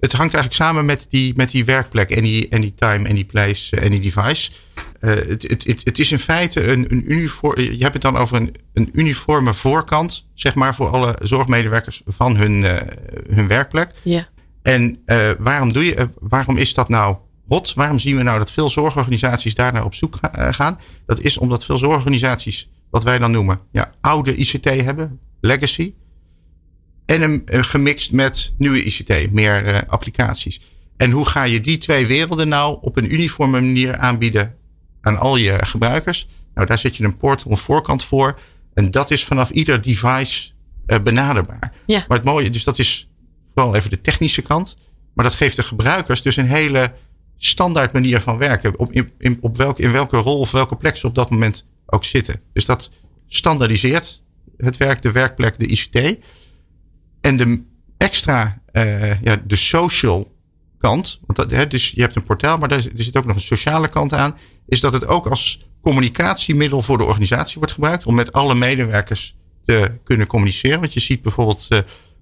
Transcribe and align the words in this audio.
het 0.00 0.12
hangt 0.12 0.34
eigenlijk 0.34 0.54
samen 0.54 0.84
met 0.84 1.06
die, 1.10 1.32
met 1.36 1.50
die 1.50 1.64
werkplek, 1.64 2.16
any, 2.16 2.46
anytime, 2.50 3.08
any 3.08 3.24
place, 3.24 3.80
any 3.80 4.00
device. 4.00 4.50
Uh, 5.00 5.14
het, 5.14 5.42
het, 5.42 5.64
het, 5.64 5.80
het, 5.84 5.98
is 5.98 6.12
in 6.12 6.18
feite 6.18 6.66
een, 6.66 6.84
een 6.88 7.12
uniform. 7.12 7.60
Je 7.60 7.82
hebt 7.82 7.92
het 7.92 8.02
dan 8.02 8.16
over 8.16 8.36
een, 8.36 8.54
een 8.72 8.90
uniforme 8.92 9.54
voorkant, 9.54 10.26
zeg 10.34 10.54
maar, 10.54 10.74
voor 10.74 10.88
alle 10.88 11.16
zorgmedewerkers 11.22 12.02
van 12.06 12.36
hun, 12.36 12.52
uh, 12.52 12.74
hun 13.30 13.48
werkplek. 13.48 13.90
Ja. 14.02 14.28
En 14.62 14.98
uh, 15.06 15.30
waarom, 15.38 15.72
doe 15.72 15.84
je, 15.84 16.08
waarom 16.18 16.56
is 16.56 16.74
dat 16.74 16.88
nou 16.88 17.16
hot? 17.48 17.74
Waarom 17.74 17.98
zien 17.98 18.16
we 18.16 18.22
nou 18.22 18.38
dat 18.38 18.52
veel 18.52 18.70
zorgorganisaties 18.70 19.54
daar 19.54 19.72
naar 19.72 19.84
op 19.84 19.94
zoek 19.94 20.18
gaan? 20.32 20.78
Dat 21.06 21.20
is 21.20 21.38
omdat 21.38 21.64
veel 21.64 21.78
zorgorganisaties, 21.78 22.68
wat 22.90 23.04
wij 23.04 23.18
dan 23.18 23.30
noemen, 23.30 23.60
ja, 23.72 23.92
oude 24.00 24.36
ICT 24.36 24.64
hebben, 24.64 25.20
legacy. 25.40 25.94
En 27.06 27.20
hem 27.20 27.42
gemixt 27.46 28.12
met 28.12 28.54
nieuwe 28.58 28.84
ICT, 28.84 29.32
meer 29.32 29.66
uh, 29.66 29.78
applicaties. 29.86 30.60
En 30.96 31.10
hoe 31.10 31.28
ga 31.28 31.42
je 31.42 31.60
die 31.60 31.78
twee 31.78 32.06
werelden 32.06 32.48
nou 32.48 32.78
op 32.80 32.96
een 32.96 33.12
uniforme 33.12 33.60
manier 33.60 33.96
aanbieden 33.96 34.56
aan 35.00 35.18
al 35.18 35.36
je 35.36 35.66
gebruikers? 35.66 36.28
Nou, 36.54 36.66
daar 36.66 36.78
zet 36.78 36.96
je 36.96 37.04
een 37.04 37.16
portal, 37.16 37.50
een 37.50 37.56
voorkant 37.56 38.04
voor. 38.04 38.38
En 38.74 38.90
dat 38.90 39.10
is 39.10 39.24
vanaf 39.24 39.50
ieder 39.50 39.80
device 39.80 40.50
uh, 40.86 40.98
benaderbaar. 40.98 41.72
Ja. 41.86 42.04
Maar 42.08 42.16
het 42.16 42.26
mooie, 42.26 42.50
dus 42.50 42.64
dat 42.64 42.78
is 42.78 43.08
vooral 43.54 43.74
even 43.74 43.90
de 43.90 44.00
technische 44.00 44.42
kant. 44.42 44.76
Maar 45.14 45.24
dat 45.24 45.34
geeft 45.34 45.56
de 45.56 45.62
gebruikers 45.62 46.22
dus 46.22 46.36
een 46.36 46.46
hele 46.46 46.92
standaard 47.36 47.92
manier 47.92 48.20
van 48.20 48.38
werken. 48.38 48.78
Op, 48.78 48.92
in, 48.92 49.10
in, 49.18 49.38
op 49.40 49.56
welke, 49.56 49.82
in 49.82 49.92
welke 49.92 50.16
rol 50.16 50.38
of 50.38 50.50
welke 50.50 50.76
plek 50.76 50.96
ze 50.96 51.06
op 51.06 51.14
dat 51.14 51.30
moment 51.30 51.64
ook 51.86 52.04
zitten. 52.04 52.40
Dus 52.52 52.64
dat 52.64 52.90
standaardiseert 53.26 54.22
het 54.56 54.76
werk, 54.76 55.02
de 55.02 55.12
werkplek, 55.12 55.58
de 55.58 55.66
ICT. 55.66 56.18
En 57.26 57.36
de 57.36 57.62
extra, 57.96 58.62
uh, 58.72 59.22
ja, 59.22 59.42
de 59.46 59.56
social 59.56 60.34
kant, 60.78 61.20
want 61.26 61.38
dat, 61.38 61.50
hè, 61.50 61.66
dus 61.66 61.90
je 61.90 62.00
hebt 62.00 62.16
een 62.16 62.22
portaal, 62.22 62.56
maar 62.56 62.70
er 62.70 62.90
zit 62.94 63.16
ook 63.16 63.26
nog 63.26 63.36
een 63.36 63.42
sociale 63.42 63.88
kant 63.88 64.12
aan, 64.12 64.36
is 64.66 64.80
dat 64.80 64.92
het 64.92 65.06
ook 65.06 65.26
als 65.26 65.66
communicatiemiddel 65.82 66.82
voor 66.82 66.98
de 66.98 67.04
organisatie 67.04 67.58
wordt 67.58 67.72
gebruikt 67.72 68.06
om 68.06 68.14
met 68.14 68.32
alle 68.32 68.54
medewerkers 68.54 69.36
te 69.64 69.98
kunnen 70.04 70.26
communiceren. 70.26 70.80
Want 70.80 70.92
je 70.92 71.00
ziet 71.00 71.22
bijvoorbeeld 71.22 71.66
uh, 71.68 71.78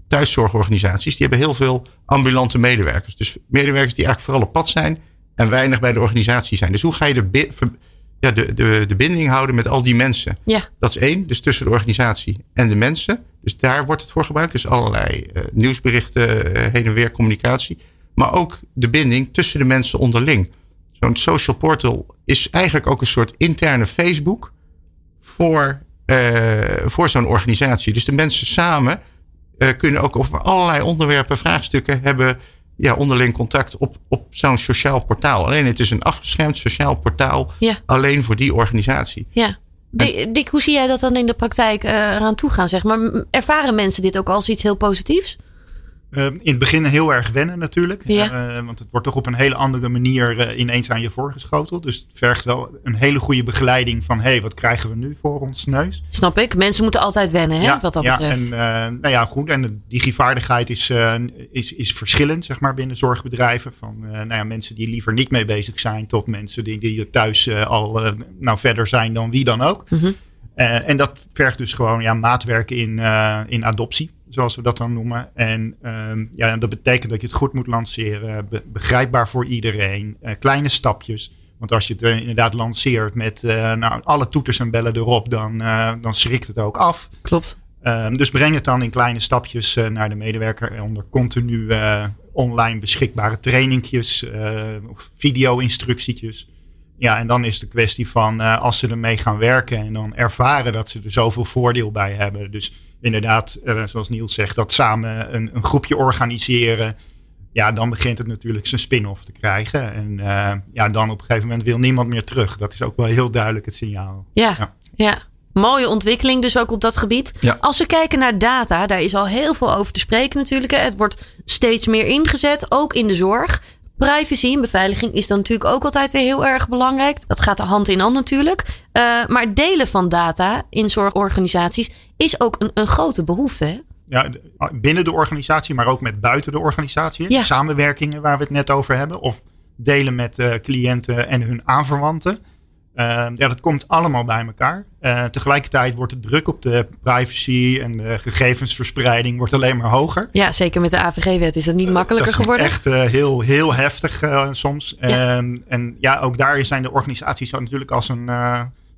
thuiszorgorganisaties, 0.08 1.16
die 1.16 1.26
hebben 1.28 1.46
heel 1.46 1.54
veel 1.54 1.86
ambulante 2.04 2.58
medewerkers. 2.58 3.16
Dus 3.16 3.36
medewerkers 3.46 3.94
die 3.94 4.04
eigenlijk 4.04 4.20
vooral 4.20 4.42
op 4.42 4.52
pad 4.52 4.68
zijn 4.68 4.98
en 5.34 5.50
weinig 5.50 5.80
bij 5.80 5.92
de 5.92 6.00
organisatie 6.00 6.58
zijn. 6.58 6.72
Dus 6.72 6.82
hoe 6.82 6.94
ga 6.94 7.04
je 7.04 7.14
de, 7.14 7.48
ja, 8.24 8.30
de, 8.30 8.54
de, 8.54 8.84
de 8.88 8.96
binding 8.96 9.28
houden 9.28 9.54
met 9.54 9.68
al 9.68 9.82
die 9.82 9.94
mensen? 9.94 10.38
Ja. 10.44 10.68
Dat 10.80 10.90
is 10.90 10.96
één, 10.96 11.26
dus 11.26 11.40
tussen 11.40 11.64
de 11.64 11.70
organisatie 11.70 12.44
en 12.52 12.68
de 12.68 12.74
mensen. 12.74 13.24
Dus 13.42 13.56
daar 13.56 13.87
wordt 13.87 14.02
het 14.02 14.10
voor 14.10 14.24
gebruikt. 14.24 14.52
Dus 14.52 14.66
allerlei 14.66 15.26
uh, 15.34 15.42
nieuwsberichten, 15.52 16.56
uh, 16.56 16.62
heen 16.72 16.87
en 16.87 16.92
weer 16.92 17.10
communicatie. 17.10 17.78
Maar 18.14 18.32
ook 18.32 18.58
de 18.72 18.88
binding 18.88 19.28
tussen 19.32 19.58
de 19.58 19.64
mensen 19.64 19.98
onderling. 19.98 20.50
Zo'n 20.92 21.16
social 21.16 21.56
portal 21.56 22.06
is 22.24 22.50
eigenlijk 22.50 22.87
ook 22.87 23.00
een 23.00 23.06
soort 23.06 23.34
interne 23.37 23.87
Facebook 23.87 24.52
voor, 25.20 25.82
uh, 26.06 26.16
voor 26.84 27.08
zo'n 27.08 27.26
organisatie. 27.26 27.92
Dus 27.92 28.04
de 28.04 28.12
mensen 28.12 28.46
samen 28.46 29.00
kunnen 29.76 30.02
ook 30.02 30.16
over 30.16 30.40
allerlei 30.40 30.82
onderwerpen, 30.82 31.38
vraagstukken 31.38 32.00
hebben. 32.02 32.38
Ja, 32.76 32.94
onderling 32.94 33.34
contact 33.34 33.76
op, 33.76 33.96
op 34.08 34.26
zo'n 34.30 34.58
sociaal 34.58 35.04
portaal. 35.04 35.46
Alleen 35.46 35.66
het 35.66 35.80
is 35.80 35.90
een 35.90 36.02
afgeschermd 36.02 36.56
sociaal 36.56 37.00
portaal. 37.00 37.52
Ja. 37.58 37.78
Alleen 37.87 38.22
voor 38.22 38.37
die 38.37 38.54
organisatie. 38.54 39.26
Ja. 39.30 39.58
Dick, 39.90 40.34
Dick, 40.34 40.48
hoe 40.48 40.62
zie 40.62 40.72
jij 40.72 40.87
dat 40.87 41.00
dan 41.00 41.16
in 41.16 41.26
de 41.26 41.34
praktijk 41.34 41.84
uh, 41.84 41.90
eraan 41.90 42.34
toe 42.34 42.50
gaan? 42.50 42.68
Zeg 42.68 42.84
maar? 42.84 42.98
Ervaren 43.30 43.74
mensen 43.74 44.02
dit 44.02 44.18
ook 44.18 44.28
als 44.28 44.48
iets 44.48 44.62
heel 44.62 44.76
positiefs? 44.76 45.37
Uh, 46.16 46.24
in 46.24 46.40
het 46.42 46.59
begin 46.59 46.85
heel 46.85 47.14
erg 47.14 47.31
wennen 47.31 47.59
natuurlijk. 47.59 48.03
Ja. 48.07 48.57
Uh, 48.57 48.64
want 48.66 48.79
het 48.79 48.88
wordt 48.90 49.07
toch 49.07 49.16
op 49.16 49.27
een 49.27 49.35
hele 49.35 49.55
andere 49.55 49.88
manier 49.88 50.57
ineens 50.57 50.90
aan 50.90 51.00
je 51.00 51.11
voorgeschoteld. 51.11 51.83
Dus 51.83 51.96
het 51.96 52.07
vergt 52.14 52.44
wel 52.44 52.79
een 52.83 52.94
hele 52.94 53.18
goede 53.18 53.44
begeleiding 53.44 54.05
van... 54.05 54.20
hé, 54.20 54.31
hey, 54.31 54.42
wat 54.42 54.55
krijgen 54.55 54.90
we 54.90 54.96
nu 54.96 55.16
voor 55.20 55.40
ons 55.40 55.64
neus? 55.66 56.03
Snap 56.09 56.38
ik. 56.38 56.57
Mensen 56.57 56.83
moeten 56.83 57.00
altijd 57.00 57.31
wennen, 57.31 57.59
hè, 57.59 57.64
ja, 57.64 57.79
wat 57.81 57.92
dat 57.92 58.03
ja, 58.03 58.16
betreft. 58.16 58.53
En, 58.53 58.98
nou 59.00 59.09
ja, 59.09 59.24
goed. 59.24 59.48
En 59.48 59.62
de 59.62 59.79
digivaardigheid 59.88 60.70
is, 60.70 60.92
is, 61.53 61.72
is 61.72 61.92
verschillend, 61.92 62.44
zeg 62.44 62.61
maar, 62.61 62.74
binnen 62.74 62.96
zorgbedrijven. 62.96 63.72
Van 63.79 63.96
nou 64.00 64.35
ja, 64.35 64.44
mensen 64.44 64.74
die 64.74 64.88
liever 64.88 65.12
niet 65.12 65.31
mee 65.31 65.44
bezig 65.44 65.81
zijn... 65.81 66.07
tot 66.07 66.27
mensen 66.27 66.64
die, 66.64 66.79
die 66.79 67.11
thuis 67.11 67.50
al 67.50 68.14
nou, 68.38 68.59
verder 68.59 68.87
zijn 68.87 69.14
dan 69.14 69.31
wie 69.31 69.44
dan 69.44 69.61
ook. 69.61 69.90
Mm 69.90 69.98
-hmm. 69.98 70.14
Uh, 70.57 70.88
en 70.88 70.96
dat 70.96 71.27
vergt 71.33 71.59
dus 71.59 71.72
gewoon 71.72 72.03
ja, 72.03 72.14
maatwerk 72.14 72.70
in, 72.70 72.98
in 73.48 73.64
adoptie, 73.64 74.11
zoals 74.34 74.56
we 74.56 74.62
dat 74.62 74.76
dan 74.76 74.92
noemen. 74.92 75.30
En 75.34 75.76
uh, 75.82 76.10
ja, 76.34 76.56
dat 76.56 76.70
betekent 76.70 77.10
dat 77.10 77.20
je 77.20 77.26
het 77.26 77.36
goed 77.36 77.52
moet 77.52 77.66
lanceren, 77.66 78.48
be 78.48 78.62
begrijpbaar 78.72 79.28
voor 79.28 79.46
iedereen, 79.46 80.16
uh, 80.22 80.30
kleine 80.38 80.68
stapjes. 80.68 81.34
Want 81.58 81.72
als 81.72 81.86
je 81.86 81.94
het 81.94 82.02
inderdaad 82.02 82.54
lanceert 82.54 83.14
met 83.14 83.42
nou, 83.42 84.00
alle 84.04 84.28
toeters 84.28 84.58
en 84.58 84.70
bellen 84.70 84.96
erop, 84.96 85.30
dan, 85.30 85.58
dan 86.00 86.14
schrikt 86.14 86.46
het 86.46 86.58
ook 86.58 86.76
af. 86.76 87.08
Klopt. 87.22 87.60
Ehm, 87.82 88.14
dus 88.14 88.30
breng 88.30 88.54
het 88.54 88.64
dan 88.64 88.82
in 88.82 88.90
kleine 88.90 89.18
stapjes 89.18 89.74
naar 89.74 90.08
de 90.08 90.14
medewerker 90.14 90.82
onder 90.82 91.04
continu 91.10 91.72
online 92.32 92.78
beschikbare 92.78 93.40
trainingjes 93.40 94.26
of 94.90 95.10
video-instructietjes. 95.16 96.48
Ja, 96.96 97.18
en 97.18 97.26
dan 97.26 97.44
is 97.44 97.58
de 97.58 97.68
kwestie 97.68 98.08
van 98.08 98.40
uh, 98.40 98.60
als 98.60 98.78
ze 98.78 98.88
ermee 98.88 99.16
gaan 99.16 99.38
werken 99.38 99.78
en 99.78 99.92
dan 99.92 100.14
ervaren 100.14 100.72
dat 100.72 100.88
ze 100.88 101.00
er 101.04 101.12
zoveel 101.12 101.44
voordeel 101.44 101.90
bij 101.90 102.12
hebben. 102.12 102.50
Dus 102.50 102.72
inderdaad, 103.04 103.58
uh, 103.64 103.82
zoals 103.86 104.08
Niels 104.08 104.34
zegt, 104.34 104.56
dat 104.56 104.72
samen 104.72 105.34
een, 105.34 105.50
een, 105.54 105.64
groepje 105.64 105.96
organiseren. 105.96 106.96
Ja, 107.52 107.72
dan 107.72 107.90
begint 107.90 108.18
het 108.18 108.26
natuurlijk 108.26 108.66
zijn 108.66 108.80
spin-off 108.80 109.24
te 109.24 109.32
krijgen. 109.32 109.92
En 109.92 110.18
uh, 110.18 110.52
ja, 110.72 110.88
dan 110.88 111.10
op 111.10 111.20
een 111.20 111.24
gegeven 111.24 111.48
moment 111.48 111.66
wil 111.66 111.78
niemand 111.78 112.08
meer 112.08 112.24
terug. 112.24 112.56
Dat 112.56 112.72
is 112.72 112.82
ook 112.82 112.96
wel 112.96 113.06
heel 113.06 113.30
duidelijk 113.30 113.64
het 113.64 113.74
signaal. 113.74 114.26
Ja, 114.32 114.54
ja. 114.58 114.74
ja. 114.94 115.18
Mooie 115.52 115.88
ontwikkeling 115.88 116.42
dus 116.42 116.58
ook 116.58 116.70
op 116.70 116.80
dat 116.80 116.96
gebied. 116.96 117.32
Ja. 117.40 117.56
Als 117.60 117.78
we 117.78 117.86
kijken 117.86 118.18
naar 118.18 118.38
data, 118.38 118.86
daar 118.86 119.00
is 119.00 119.14
al 119.14 119.26
heel 119.26 119.54
veel 119.54 119.74
over 119.74 119.92
te 119.92 120.00
spreken 120.00 120.38
natuurlijk. 120.38 120.72
Het 120.72 120.96
wordt 120.96 121.24
steeds 121.44 121.86
meer 121.86 122.06
ingezet, 122.06 122.66
ook 122.68 122.94
in 122.94 123.06
de 123.06 123.14
zorg. 123.14 123.62
Privacy 123.96 124.52
en 124.52 124.60
beveiliging 124.60 125.12
is 125.12 125.26
dan 125.26 125.36
natuurlijk 125.36 125.70
ook 125.70 125.84
altijd 125.84 126.10
weer 126.10 126.22
heel 126.22 126.46
erg 126.46 126.68
belangrijk. 126.68 127.18
Dat 127.26 127.40
gaat 127.40 127.58
hand 127.58 127.88
in 127.88 128.00
hand 128.00 128.14
natuurlijk. 128.14 128.62
Uh, 128.92 129.26
maar 129.26 129.54
delen 129.54 129.88
van 129.88 130.08
data 130.08 130.62
in 130.70 130.90
zorgorganisaties 130.90 131.90
is 132.16 132.40
ook 132.40 132.57
een, 132.59 132.70
een 132.74 132.87
grote 132.87 133.24
behoefte. 133.24 133.64
Hè? 133.64 133.81
Ja, 134.09 134.31
binnen 134.72 135.05
de 135.05 135.12
organisatie, 135.12 135.74
maar 135.74 135.87
ook 135.87 136.00
met 136.00 136.20
buiten 136.20 136.53
de 136.53 136.59
organisatie. 136.59 137.31
Ja. 137.31 137.42
Samenwerkingen 137.42 138.22
waar 138.22 138.37
we 138.37 138.42
het 138.42 138.53
net 138.53 138.70
over 138.70 138.96
hebben. 138.96 139.20
Of 139.20 139.42
delen 139.77 140.14
met 140.14 140.38
uh, 140.38 140.55
cliënten 140.55 141.29
en 141.29 141.42
hun 141.42 141.62
aanverwanten. 141.64 142.38
Uh, 142.96 143.05
ja, 143.37 143.48
dat 143.48 143.61
komt 143.61 143.88
allemaal 143.88 144.24
bij 144.24 144.44
elkaar. 144.46 144.85
Uh, 145.00 145.24
tegelijkertijd 145.24 145.94
wordt 145.94 146.12
de 146.12 146.20
druk 146.20 146.48
op 146.48 146.62
de 146.62 146.87
privacy 147.03 147.79
en 147.83 147.92
de 147.92 148.18
gegevensverspreiding 148.20 149.38
wordt 149.38 149.53
alleen 149.53 149.77
maar 149.77 149.90
hoger. 149.90 150.29
Ja, 150.33 150.53
zeker 150.53 150.81
met 150.81 150.90
de 150.90 150.98
AVG-wet 150.98 151.57
is 151.57 151.64
dat 151.64 151.74
niet 151.74 151.90
makkelijker 151.90 152.31
dat 152.31 152.35
is 152.35 152.40
geworden. 152.40 152.66
Echt 152.66 152.85
heel, 152.85 153.40
heel 153.40 153.74
heftig 153.74 154.22
soms. 154.50 154.96
Ja. 155.00 155.37
Um, 155.37 155.64
en 155.68 155.96
ja, 156.00 156.18
ook 156.18 156.38
daar 156.38 156.64
zijn 156.64 156.83
de 156.83 156.92
organisaties 156.92 157.50
natuurlijk 157.50 157.90
als 157.90 158.09
een, 158.09 158.29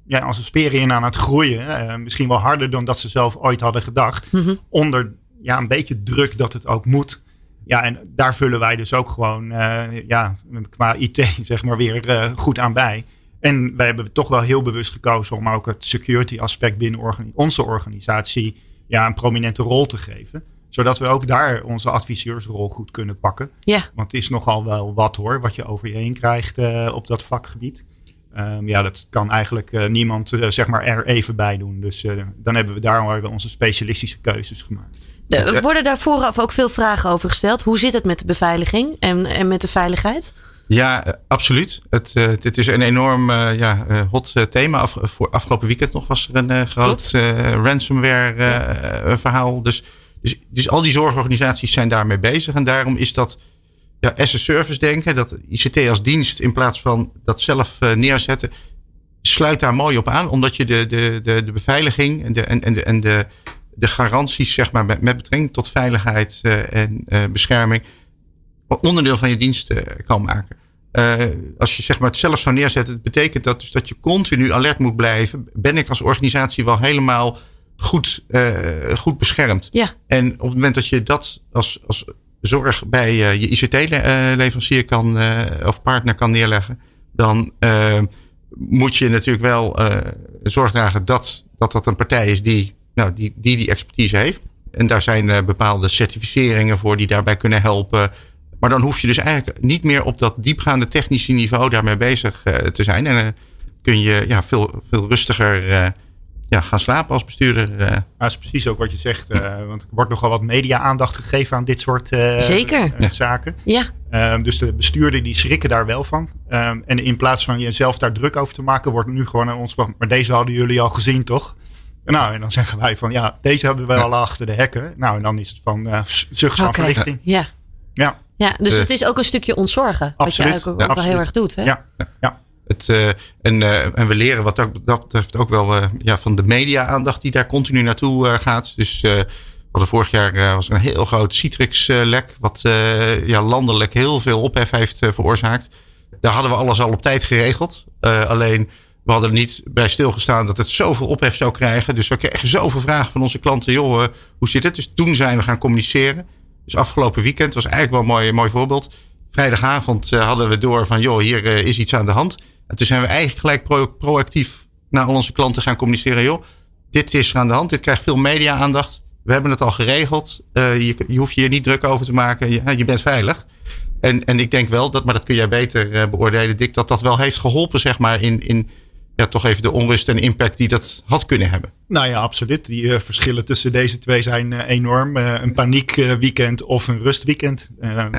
ja, 0.06 0.18
als 0.18 0.38
een 0.38 0.44
speren 0.44 0.92
aan 0.92 1.02
het 1.02 1.16
groeien. 1.16 2.02
misschien 2.02 2.28
wel 2.28 2.38
harder 2.38 2.70
dan 2.70 2.84
dat 2.84 2.98
ze 2.98 3.08
zelf 3.08 3.36
ooit 3.36 3.60
hadden 3.60 3.82
gedacht. 3.82 4.32
Mhm. 4.32 4.54
Onder 4.68 5.12
ja, 5.42 5.58
een 5.58 5.68
beetje 5.68 6.02
druk 6.02 6.38
dat 6.38 6.52
het 6.52 6.66
ook 6.66 6.84
moet. 6.84 7.22
Ja, 7.64 7.82
en 7.82 7.98
daar 8.14 8.34
vullen 8.34 8.58
wij 8.58 8.76
dus 8.76 8.94
ook 8.94 9.10
gewoon 9.10 9.48
ja, 10.06 10.36
qua 10.70 10.94
IT 10.94 11.36
zeg 11.42 11.62
maar 11.62 11.76
weer 11.76 12.32
goed 12.36 12.58
aan 12.58 12.72
bij. 12.72 13.04
En 13.40 13.76
wij 13.76 13.86
hebben 13.86 14.12
toch 14.12 14.28
wel 14.28 14.40
heel 14.40 14.62
bewust 14.62 14.92
gekozen 14.92 15.36
om 15.36 15.48
ook 15.48 15.66
het 15.66 15.84
security 15.84 16.38
aspect 16.38 16.78
binnen 16.78 17.32
onze 17.34 17.64
organisatie 17.64 18.56
ja, 18.86 19.06
een 19.06 19.14
prominente 19.14 19.62
rol 19.62 19.86
te 19.86 19.96
geven. 19.96 20.44
Zodat 20.68 20.98
we 20.98 21.06
ook 21.06 21.26
daar 21.26 21.62
onze 21.62 21.90
adviseursrol 21.90 22.68
goed 22.68 22.90
kunnen 22.90 23.18
pakken. 23.18 23.50
Ja. 23.60 23.80
Want 23.94 24.12
het 24.12 24.20
is 24.22 24.28
nogal 24.28 24.64
wel 24.64 24.94
wat 24.94 25.16
hoor, 25.16 25.40
wat 25.40 25.54
je 25.54 25.64
over 25.64 25.88
je 25.88 25.94
heen 25.94 26.14
krijgt 26.14 26.58
uh, 26.58 26.92
op 26.94 27.06
dat 27.06 27.22
vakgebied. 27.22 27.86
Um, 28.38 28.68
ja, 28.68 28.82
dat 28.82 29.06
kan 29.10 29.30
eigenlijk 29.30 29.72
uh, 29.72 29.86
niemand 29.86 30.32
uh, 30.32 30.50
zeg 30.50 30.66
maar 30.66 30.84
er 30.84 31.06
even 31.06 31.36
bij 31.36 31.56
doen. 31.56 31.80
Dus 31.80 32.06
dan 32.36 32.54
hebben 32.54 32.74
we 32.74 32.80
daar 32.80 33.24
onze 33.24 33.48
specialistische 33.48 34.18
keuzes 34.18 34.62
gemaakt. 34.62 35.08
De, 35.26 35.60
worden 35.62 35.84
daar 35.84 35.98
vooraf 35.98 36.38
ook 36.38 36.52
veel 36.52 36.68
vragen 36.68 37.10
over 37.10 37.28
gesteld? 37.28 37.62
Hoe 37.62 37.78
zit 37.78 37.92
het 37.92 38.04
met 38.04 38.18
de 38.18 38.24
beveiliging 38.24 38.96
en, 38.98 39.26
en 39.26 39.48
met 39.48 39.60
de 39.60 39.68
veiligheid? 39.68 40.32
Ja, 40.68 41.18
absoluut. 41.28 41.80
Het, 41.90 42.14
het 42.14 42.58
is 42.58 42.66
een 42.66 42.82
enorm 42.82 43.30
ja, 43.32 43.86
hot 44.10 44.34
thema. 44.50 44.78
Af, 44.78 44.96
voor 45.00 45.30
afgelopen 45.30 45.66
weekend 45.66 45.92
nog 45.92 46.06
was 46.06 46.28
er 46.32 46.50
een 46.50 46.66
groot 46.66 47.10
ransomware 47.62 49.16
verhaal. 49.18 49.62
Dus 49.62 49.84
dus, 50.26 50.38
dus 50.48 50.68
al 50.68 50.82
die 50.82 50.92
zorgorganisaties 50.92 51.72
zijn 51.72 51.88
daarmee 51.88 52.18
bezig. 52.18 52.54
En 52.54 52.64
daarom 52.64 52.96
is 52.96 53.12
dat 53.12 53.38
ja, 54.00 54.12
as 54.16 54.34
a 54.34 54.38
service 54.38 54.78
denken, 54.78 55.14
dat 55.14 55.36
ICT 55.48 55.88
als 55.88 56.02
dienst 56.02 56.40
in 56.40 56.52
plaats 56.52 56.80
van 56.80 57.12
dat 57.24 57.40
zelf 57.40 57.76
uh, 57.80 57.92
neerzetten, 57.92 58.50
sluit 59.22 59.60
daar 59.60 59.74
mooi 59.74 59.96
op 59.96 60.08
aan. 60.08 60.28
Omdat 60.28 60.56
je 60.56 60.64
de, 60.64 60.86
de, 60.86 61.20
de, 61.22 61.44
de 61.44 61.52
beveiliging 61.52 62.24
en 62.24 62.32
de, 62.32 62.42
en, 62.42 62.62
en 62.62 62.72
de, 62.72 62.82
en 62.82 63.00
de, 63.00 63.26
de 63.74 63.86
garanties 63.86 64.54
zeg 64.54 64.72
maar, 64.72 64.84
met, 64.84 65.00
met 65.00 65.16
betrekking 65.16 65.52
tot 65.52 65.70
veiligheid 65.70 66.40
uh, 66.42 66.72
en 66.72 67.04
uh, 67.08 67.24
bescherming 67.24 67.82
onderdeel 68.80 69.16
van 69.16 69.28
je 69.28 69.36
dienst 69.36 69.72
kan 70.06 70.22
maken. 70.22 70.56
als 71.58 71.76
je 71.76 71.82
zeg 71.82 71.98
maar, 71.98 72.10
het 72.10 72.18
zelf 72.18 72.38
zou 72.38 72.54
neerzetten, 72.54 73.02
betekent 73.02 73.44
dat 73.44 73.60
dus 73.60 73.70
dat 73.70 73.88
je 73.88 73.96
continu 74.00 74.52
alert 74.52 74.78
moet 74.78 74.96
blijven. 74.96 75.48
Ben 75.52 75.76
ik 75.76 75.88
als 75.88 76.00
organisatie 76.00 76.64
wel 76.64 76.78
helemaal 76.78 77.38
goed, 77.76 78.24
uh, 78.28 78.50
goed 78.96 79.18
beschermd. 79.18 79.68
Ja. 79.70 79.92
En 80.06 80.32
op 80.32 80.40
het 80.40 80.54
moment 80.54 80.74
dat 80.74 80.86
je 80.86 81.02
dat 81.02 81.42
als, 81.52 81.80
als 81.86 82.04
zorg 82.40 82.86
bij 82.86 83.12
uh, 83.12 83.34
je 83.34 83.48
ICT-leverancier 83.48 84.84
kan 84.84 85.16
uh, 85.16 85.42
of 85.64 85.82
partner 85.82 86.14
kan 86.14 86.30
neerleggen, 86.30 86.80
dan 87.12 87.52
moet 88.54 88.96
je 88.96 89.08
natuurlijk 89.08 89.44
wel 89.44 89.78
zorg 90.42 90.70
dragen 90.70 91.04
dat, 91.04 91.44
dat 91.58 91.72
dat 91.72 91.86
een 91.86 91.96
partij 91.96 92.26
is 92.26 92.42
die 92.42 92.74
nou, 92.94 93.12
die, 93.12 93.32
die, 93.36 93.56
die 93.56 93.70
expertise 93.70 94.16
heeft. 94.16 94.40
En 94.70 94.86
daar 94.86 95.02
zijn 95.02 95.44
bepaalde 95.46 95.88
certificeringen 95.88 96.78
voor 96.78 96.96
die 96.96 97.06
daarbij 97.06 97.36
kunnen 97.36 97.62
helpen. 97.62 98.10
Maar 98.60 98.70
dan 98.70 98.80
hoef 98.80 99.00
je 99.00 99.06
dus 99.06 99.18
eigenlijk 99.18 99.60
niet 99.60 99.82
meer 99.82 100.04
op 100.04 100.18
dat 100.18 100.34
diepgaande 100.36 100.88
technische 100.88 101.32
niveau 101.32 101.70
daarmee 101.70 101.96
bezig 101.96 102.42
te 102.72 102.84
zijn. 102.84 103.06
En 103.06 103.36
kun 103.82 104.00
je 104.00 104.24
ja, 104.28 104.42
veel, 104.42 104.82
veel 104.90 105.08
rustiger 105.08 105.94
ja, 106.48 106.60
gaan 106.60 106.80
slapen 106.80 107.14
als 107.14 107.24
bestuurder. 107.24 107.80
Uh. 107.80 107.90
Dat 108.18 108.30
is 108.30 108.38
precies 108.38 108.68
ook 108.68 108.78
wat 108.78 108.90
je 108.90 108.96
zegt. 108.96 109.30
Uh, 109.30 109.66
want 109.66 109.82
er 109.82 109.88
wordt 109.90 110.10
nogal 110.10 110.30
wat 110.30 110.42
media-aandacht 110.42 111.16
gegeven 111.16 111.56
aan 111.56 111.64
dit 111.64 111.80
soort 111.80 112.12
uh, 112.12 112.38
Zeker. 112.38 112.92
zaken. 113.10 113.56
Ja. 113.64 113.84
Ehm, 114.10 114.42
dus 114.42 114.58
de 114.58 114.72
bestuurder 114.72 115.22
die 115.22 115.34
schrikken 115.34 115.68
daar 115.68 115.86
wel 115.86 116.04
van. 116.04 116.28
Um, 116.50 116.82
en 116.86 116.98
in 116.98 117.16
plaats 117.16 117.44
van 117.44 117.58
jezelf 117.58 117.98
daar 117.98 118.12
druk 118.12 118.36
over 118.36 118.54
te 118.54 118.62
maken, 118.62 118.90
wordt 118.90 119.08
nu 119.08 119.26
gewoon 119.26 119.48
aan 119.48 119.58
ons. 119.58 119.74
Maar 119.74 120.08
deze 120.08 120.32
hadden 120.32 120.54
jullie 120.54 120.80
al 120.80 120.90
gezien, 120.90 121.24
toch? 121.24 121.54
Nou, 122.04 122.34
en 122.34 122.40
dan 122.40 122.52
zeggen 122.52 122.78
wij 122.78 122.96
van 122.96 123.10
ja, 123.10 123.36
deze 123.40 123.66
hebben 123.66 123.86
we 123.86 123.94
al 123.94 124.14
achter 124.14 124.46
de 124.46 124.52
hekken. 124.52 124.94
Nou, 124.96 125.16
en 125.16 125.22
dan 125.22 125.38
is 125.38 125.48
het 125.48 125.60
van 125.64 126.04
zucht 126.30 126.56
van 126.56 126.66
okay. 126.66 126.84
verlichting. 126.84 127.18
Ja. 127.22 127.46
Ja. 127.94 128.18
Ja, 128.36 128.56
dus 128.58 128.78
het 128.78 128.90
is 128.90 129.04
ook 129.04 129.18
een 129.18 129.24
stukje 129.24 129.56
ontzorgen. 129.56 130.14
Absoluut. 130.16 130.52
Wat 130.52 130.62
je 130.62 130.70
ook, 130.70 130.80
ook 130.80 130.94
wel 130.94 131.04
heel 131.04 131.18
erg 131.18 131.30
doet. 131.30 131.54
Hè? 131.54 131.64
Ja. 131.64 131.84
ja. 132.20 132.40
Het, 132.66 132.86
uh, 132.90 133.08
en, 133.42 133.60
uh, 133.60 133.98
en 133.98 134.06
we 134.06 134.14
leren 134.14 134.42
wat 134.42 134.56
dat, 134.56 134.68
dat 134.84 135.02
betreft 135.02 135.36
ook 135.36 135.48
wel 135.48 135.76
uh, 135.76 135.84
ja, 135.98 136.18
van 136.18 136.34
de 136.34 136.42
media-aandacht 136.42 137.22
die 137.22 137.30
daar 137.30 137.46
continu 137.46 137.82
naartoe 137.82 138.38
gaat. 138.40 138.76
Dus 138.76 139.00
we 139.00 139.26
hadden 139.70 139.88
vorig 139.88 140.10
jaar 140.10 140.54
was 140.54 140.70
een 140.70 140.76
heel 140.76 141.04
groot 141.04 141.34
Citrix-lek, 141.34 142.36
wat 142.40 142.60
ja, 143.26 143.42
landelijk 143.42 143.94
heel 143.94 144.20
veel 144.20 144.42
ophef 144.42 144.70
heeft 144.70 144.98
veroorzaakt. 144.98 145.68
Daar 146.20 146.32
hadden 146.32 146.50
we 146.50 146.56
alles 146.56 146.80
al 146.80 146.90
op 146.90 147.02
tijd 147.02 147.24
geregeld. 147.24 147.84
alleen 148.00 148.70
we 149.04 149.12
hadden 149.12 149.30
er 149.30 149.36
niet 149.36 149.62
bij 149.64 149.88
stilgestaan 149.88 150.46
dat 150.46 150.56
het 150.56 150.68
zoveel 150.68 151.06
ophef 151.06 151.36
zou 151.36 151.52
krijgen. 151.52 151.94
Dus 151.94 152.08
we 152.08 152.16
kregen 152.16 152.48
zoveel 152.48 152.80
vragen 152.80 153.12
van 153.12 153.22
onze 153.22 153.38
klanten. 153.38 153.72
Joh, 153.72 154.04
hoe 154.38 154.48
zit 154.48 154.62
het? 154.62 154.74
Dus 154.74 154.90
toen 154.94 155.14
zijn 155.14 155.36
we 155.36 155.42
gaan 155.42 155.58
communiceren. 155.58 156.26
Dus 156.64 156.76
afgelopen 156.76 157.22
weekend 157.22 157.54
was 157.54 157.64
eigenlijk 157.64 157.92
wel 157.92 158.02
een 158.02 158.22
mooi, 158.22 158.32
mooi 158.32 158.50
voorbeeld. 158.50 158.94
Vrijdagavond 159.30 160.10
hadden 160.10 160.48
we 160.48 160.58
door 160.58 160.86
van, 160.86 161.00
joh, 161.00 161.18
hier 161.18 161.44
is 161.44 161.78
iets 161.78 161.94
aan 161.94 162.06
de 162.06 162.12
hand. 162.12 162.36
En 162.66 162.76
toen 162.76 162.86
zijn 162.86 163.00
we 163.00 163.06
eigenlijk 163.06 163.38
gelijk 163.38 163.64
pro 163.64 163.86
proactief 163.86 164.66
naar 164.90 165.06
al 165.06 165.14
onze 165.14 165.32
klanten 165.32 165.62
gaan 165.62 165.76
communiceren. 165.76 166.22
Joh, 166.22 166.42
dit 166.90 167.14
is 167.14 167.30
er 167.30 167.38
aan 167.38 167.48
de 167.48 167.54
hand. 167.54 167.70
Dit 167.70 167.80
krijgt 167.80 168.02
veel 168.02 168.16
media-aandacht. 168.16 169.02
We 169.22 169.32
hebben 169.32 169.50
het 169.50 169.60
al 169.60 169.70
geregeld. 169.70 170.40
Uh, 170.52 170.80
je, 170.80 170.96
je 171.08 171.18
hoeft 171.18 171.34
je 171.34 171.40
hier 171.40 171.50
niet 171.50 171.62
druk 171.62 171.84
over 171.84 172.06
te 172.06 172.12
maken. 172.12 172.50
Je, 172.50 172.62
je 172.76 172.84
bent 172.84 173.00
veilig. 173.00 173.46
En, 174.00 174.24
en 174.24 174.40
ik 174.40 174.50
denk 174.50 174.68
wel 174.68 174.90
dat, 174.90 175.04
maar 175.04 175.14
dat 175.14 175.24
kun 175.24 175.34
jij 175.34 175.48
beter 175.48 175.92
uh, 175.92 176.06
beoordelen, 176.06 176.56
Dick, 176.56 176.74
dat 176.74 176.88
dat 176.88 177.00
wel 177.00 177.18
heeft 177.18 177.38
geholpen, 177.38 177.80
zeg 177.80 177.98
maar, 177.98 178.22
in, 178.22 178.40
in 178.40 178.68
ja, 179.16 179.26
toch 179.26 179.44
even 179.44 179.62
de 179.62 179.70
onrust 179.70 180.08
en 180.08 180.18
impact 180.18 180.56
die 180.56 180.68
dat 180.68 181.02
had 181.06 181.26
kunnen 181.26 181.50
hebben. 181.50 181.72
Nou 181.88 182.06
ja, 182.06 182.20
absoluut. 182.20 182.66
Die 182.66 182.82
uh, 182.82 182.98
verschillen 182.98 183.44
tussen 183.44 183.72
deze 183.72 183.98
twee 183.98 184.22
zijn 184.22 184.50
uh, 184.52 184.68
enorm. 184.68 185.16
Uh, 185.16 185.34
een 185.42 185.52
paniekweekend 185.52 186.62
of 186.62 186.88
een 186.88 186.98
rustweekend. 186.98 187.70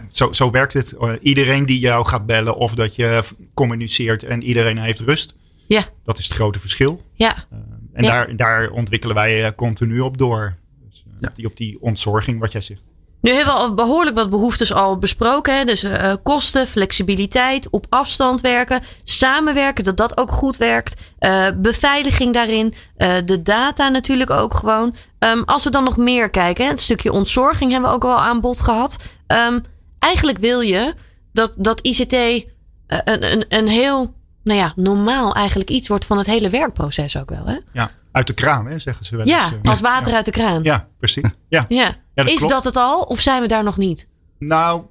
zo, 0.10 0.34
zo 0.34 0.52
werkt 0.52 0.74
het. 0.74 0.96
iedereen 1.22 1.66
die 1.66 1.80
jou 1.80 2.06
gaat 2.06 2.26
bellen 2.26 2.56
of 2.56 2.74
dat 2.74 2.96
je 2.96 3.24
communiceert 3.54 4.24
en 4.24 4.44
iedereen 4.44 4.78
heeft 4.78 5.00
rust. 5.00 5.36
Ja. 5.68 5.84
Dat 6.04 6.18
is 6.18 6.24
het 6.24 6.34
grote 6.34 6.60
verschil. 6.60 7.02
Ja. 7.14 7.46
en 7.94 8.04
Ja. 8.04 8.10
Daar, 8.10 8.36
daar 8.36 8.70
ontwikkelen 8.70 9.16
wij 9.16 9.56
continu 9.56 10.00
op 10.00 10.18
door. 10.18 10.56
Dus, 10.90 11.04
Ja. 11.20 11.32
die, 11.36 11.46
op 11.46 11.58
die 11.58 11.82
ontzorging, 11.82 12.40
wat 12.40 12.52
jij 12.52 12.62
zegt. 12.62 12.90
Nu 13.28 13.34
hebben 13.34 13.54
we 13.54 13.60
al 13.60 13.74
behoorlijk 13.74 14.16
wat 14.16 14.30
behoeftes 14.30 14.74
al 14.74 14.98
besproken. 14.98 15.58
Hè? 15.58 15.63
Dus 15.63 15.84
eh, 15.84 16.13
kosten, 16.24 16.68
flexibiliteit, 16.68 17.70
op 17.70 17.86
afstand 17.90 18.42
werken, 18.42 18.82
samenwerken, 19.04 19.84
dat 19.84 19.98
dat 19.98 20.18
ook 20.18 20.32
goed 20.32 20.58
werkt. 20.58 21.02
Eh, 21.20 21.46
beveiliging 21.56 22.34
daarin, 22.34 22.74
eh, 22.98 23.16
de 23.26 23.42
data 23.42 23.90
natuurlijk 23.90 24.30
ook 24.30 24.54
gewoon. 24.54 24.96
Ehm, 25.20 25.42
als 25.42 25.63
we 25.63 25.70
dan 25.70 25.84
nog 25.84 25.98
meer 25.98 26.30
kijken, 26.30 26.63
hè, 26.63 26.70
het 26.70 26.80
stukje 26.80 27.12
ontzorging 27.12 27.72
hebben 27.72 27.90
we 27.90 27.96
ook 27.96 28.04
al 28.04 28.18
aan 28.18 28.42
bod 28.42 28.60
gehad. 28.60 28.98
Ehm, 29.28 29.60
eigenlijk 30.00 30.38
wil 30.38 30.60
je 30.60 30.94
dat, 31.34 31.54
dat 31.58 31.80
ICT 31.82 32.13
een, 32.13 33.32
een, 33.32 33.46
een 33.50 33.68
heel, 33.68 34.13
nou 34.48 34.60
ja, 34.60 34.74
normaal 34.76 35.36
eigenlijk 35.36 35.70
iets 35.70 35.88
wordt 35.88 36.06
van 36.06 36.18
het 36.18 36.26
hele 36.28 36.50
werkproces 36.50 37.18
ook 37.18 37.30
wel. 37.30 37.46
Hè? 37.46 37.58
Ja, 37.74 37.92
uit 38.12 38.28
de 38.28 38.34
kraan, 38.34 38.68
hè, 38.68 38.80
zeggen 38.80 39.06
ze 39.06 39.16
wel 39.16 39.28
Ja, 39.28 39.44
eens. 39.44 39.52
eh. 39.62 39.70
als 39.70 39.82
water 39.82 40.14
uit 40.14 40.26
de 40.26 40.32
kraan. 40.32 40.64
Ja, 40.64 40.88
precies. 41.00 41.24
Ja. 41.48 41.66
Ja. 41.68 41.78
Ja, 41.78 41.96
dat 42.14 42.28
Is 42.30 42.36
klopt. 42.36 42.54
dat 42.54 42.64
het 42.64 42.76
al 42.76 43.02
of 43.02 43.20
zijn 43.20 43.42
we 43.42 43.48
daar 43.48 43.64
nog 43.64 43.78
niet? 43.78 44.08
Nou, 44.40 44.82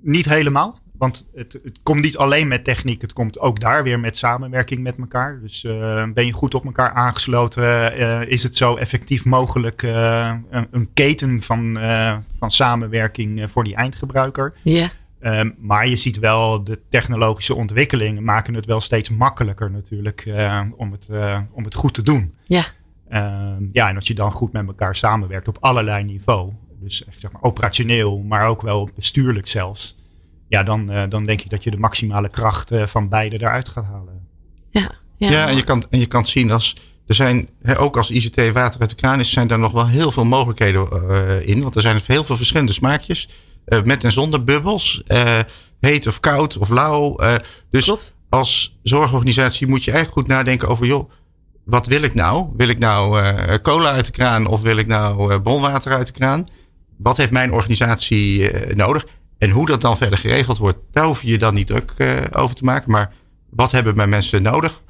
niet 0.00 0.28
helemaal. 0.28 0.80
Want 0.98 1.26
het, 1.34 1.52
het 1.64 1.78
komt 1.82 2.02
niet 2.02 2.16
alleen 2.16 2.48
met 2.48 2.64
techniek. 2.64 3.00
Het 3.02 3.12
komt 3.12 3.38
ook 3.40 3.60
daar 3.60 3.82
weer 3.82 4.00
met 4.00 4.16
samenwerking 4.18 4.82
met 4.82 4.96
elkaar. 4.98 5.40
Dus 5.42 5.64
eh, 5.64 6.04
ben 6.14 6.26
je 6.26 6.32
goed 6.32 6.54
op 6.54 6.64
elkaar 6.64 6.92
aangesloten? 6.92 7.92
eh, 7.92 8.20
is 8.30 8.42
het 8.42 8.56
zo 8.56 8.76
effectief 8.76 9.24
mogelijk 9.24 9.82
een, 9.82 10.66
een 10.70 10.88
keten 10.94 11.42
van, 11.42 11.78
van 12.38 12.50
samenwerking 12.50 13.46
voor 13.52 13.64
die 13.64 13.74
eindgebruiker? 13.74 14.54
Ja. 14.62 14.88
Ehm, 15.22 15.50
maar 15.58 15.88
je 15.88 15.96
ziet 15.96 16.18
wel, 16.18 16.64
de 16.64 16.80
technologische 16.88 17.54
ontwikkelingen 17.54 18.24
maken 18.24 18.54
het 18.54 18.66
wel 18.66 18.80
steeds 18.80 19.10
makkelijker 19.10 19.70
natuurlijk 19.70 20.20
eh, 20.26 20.60
om, 20.76 20.92
het, 20.92 21.08
eh, 21.08 21.40
om 21.52 21.64
het 21.64 21.74
goed 21.74 21.94
te 21.94 22.02
doen. 22.02 22.34
Ja. 22.44 22.64
Ehm, 23.08 23.64
ja, 23.72 23.88
en 23.88 23.94
als 23.96 24.06
je 24.06 24.14
dan 24.14 24.32
goed 24.32 24.52
met 24.52 24.66
elkaar 24.66 24.96
samenwerkt 24.96 25.48
op 25.48 25.56
allerlei 25.60 26.04
niveau, 26.04 26.52
dus 26.80 27.04
echt, 27.04 27.20
zeg 27.20 27.32
maar 27.32 27.42
operationeel, 27.42 28.18
maar 28.18 28.46
ook 28.46 28.62
wel 28.62 28.90
bestuurlijk 28.94 29.48
zelfs, 29.48 29.96
ja, 30.52 30.62
dan, 30.62 30.90
eh, 30.90 31.02
dan 31.08 31.24
denk 31.24 31.40
ik 31.40 31.50
dat 31.50 31.64
je 31.64 31.70
de 31.70 31.78
maximale 31.78 32.28
kracht 32.28 32.70
eh, 32.70 32.86
van 32.86 33.08
beide 33.08 33.40
eruit 33.40 33.68
gaat 33.68 33.84
halen. 33.84 34.26
Ja. 34.70 34.90
Ja. 35.16 35.30
Ja, 35.30 35.48
en 35.48 35.56
je 35.56 35.64
kan, 35.64 35.84
en 35.90 35.98
je 35.98 36.06
kan 36.06 36.20
het 36.20 36.30
zien 36.30 36.50
als. 36.50 36.76
Er 37.06 37.14
zijn, 37.14 37.48
hè, 37.62 37.78
ook 37.78 37.96
als 37.96 38.10
ICT 38.10 38.52
water 38.52 38.80
uit 38.80 38.90
de 38.90 38.96
kraan 38.96 39.18
is, 39.18 39.32
zijn 39.32 39.46
daar 39.46 39.58
nog 39.58 39.72
wel 39.72 39.86
heel 39.86 40.10
veel 40.10 40.24
mogelijkheden 40.24 40.88
eh, 41.08 41.48
in. 41.48 41.62
Want 41.62 41.74
er 41.74 41.80
zijn 41.80 42.00
heel 42.06 42.24
veel 42.24 42.36
verschillende 42.36 42.72
smaakjes. 42.72 43.28
Eh, 43.64 43.82
met 43.82 44.04
en 44.04 44.12
zonder 44.12 44.44
bubbels. 44.44 45.02
eh, 45.06 45.38
heet 45.80 46.06
of 46.06 46.20
koud 46.20 46.58
of 46.58 46.68
lauw. 46.68 47.16
eh, 47.16 47.34
dus 47.70 47.84
Klopt. 47.84 48.14
als 48.28 48.78
zorgorganisatie 48.82 49.66
moet 49.66 49.84
je 49.84 49.90
eigenlijk 49.90 50.20
goed 50.20 50.36
nadenken 50.36 50.68
over, 50.68 50.86
joh, 50.86 51.10
wat 51.64 51.86
wil 51.86 52.02
ik 52.02 52.14
nou? 52.14 52.46
Wil 52.56 52.68
ik 52.68 52.78
nou 52.78 53.22
cola 53.58 53.90
uit 53.92 54.06
de 54.06 54.12
kraan 54.12 54.46
of 54.46 54.60
wil 54.60 54.76
ik 54.76 54.86
nou 54.86 55.40
bronwater 55.40 55.92
uit 55.92 56.06
de 56.06 56.12
kraan? 56.12 56.48
Wat 56.98 57.16
heeft 57.16 57.30
mijn 57.30 57.52
organisatie 57.52 58.50
nodig? 58.74 59.06
En 59.38 59.50
hoe 59.50 59.66
dat 59.66 59.80
dan 59.80 59.96
verder 59.96 60.18
geregeld 60.18 60.58
wordt, 60.58 60.78
daar 60.90 61.04
hoef 61.04 61.22
je 61.22 61.28
je 61.28 61.38
dan 61.38 61.54
niet 61.54 61.66
druk 61.66 61.92
eh, 61.96 62.16
over 62.32 62.56
te 62.56 62.64
maken. 62.64 62.90
Maar 62.90 63.12
wat 63.50 63.70
hebben 63.72 63.96
mijn 63.96 64.08
mensen 64.08 64.42
nodig? 64.42 64.82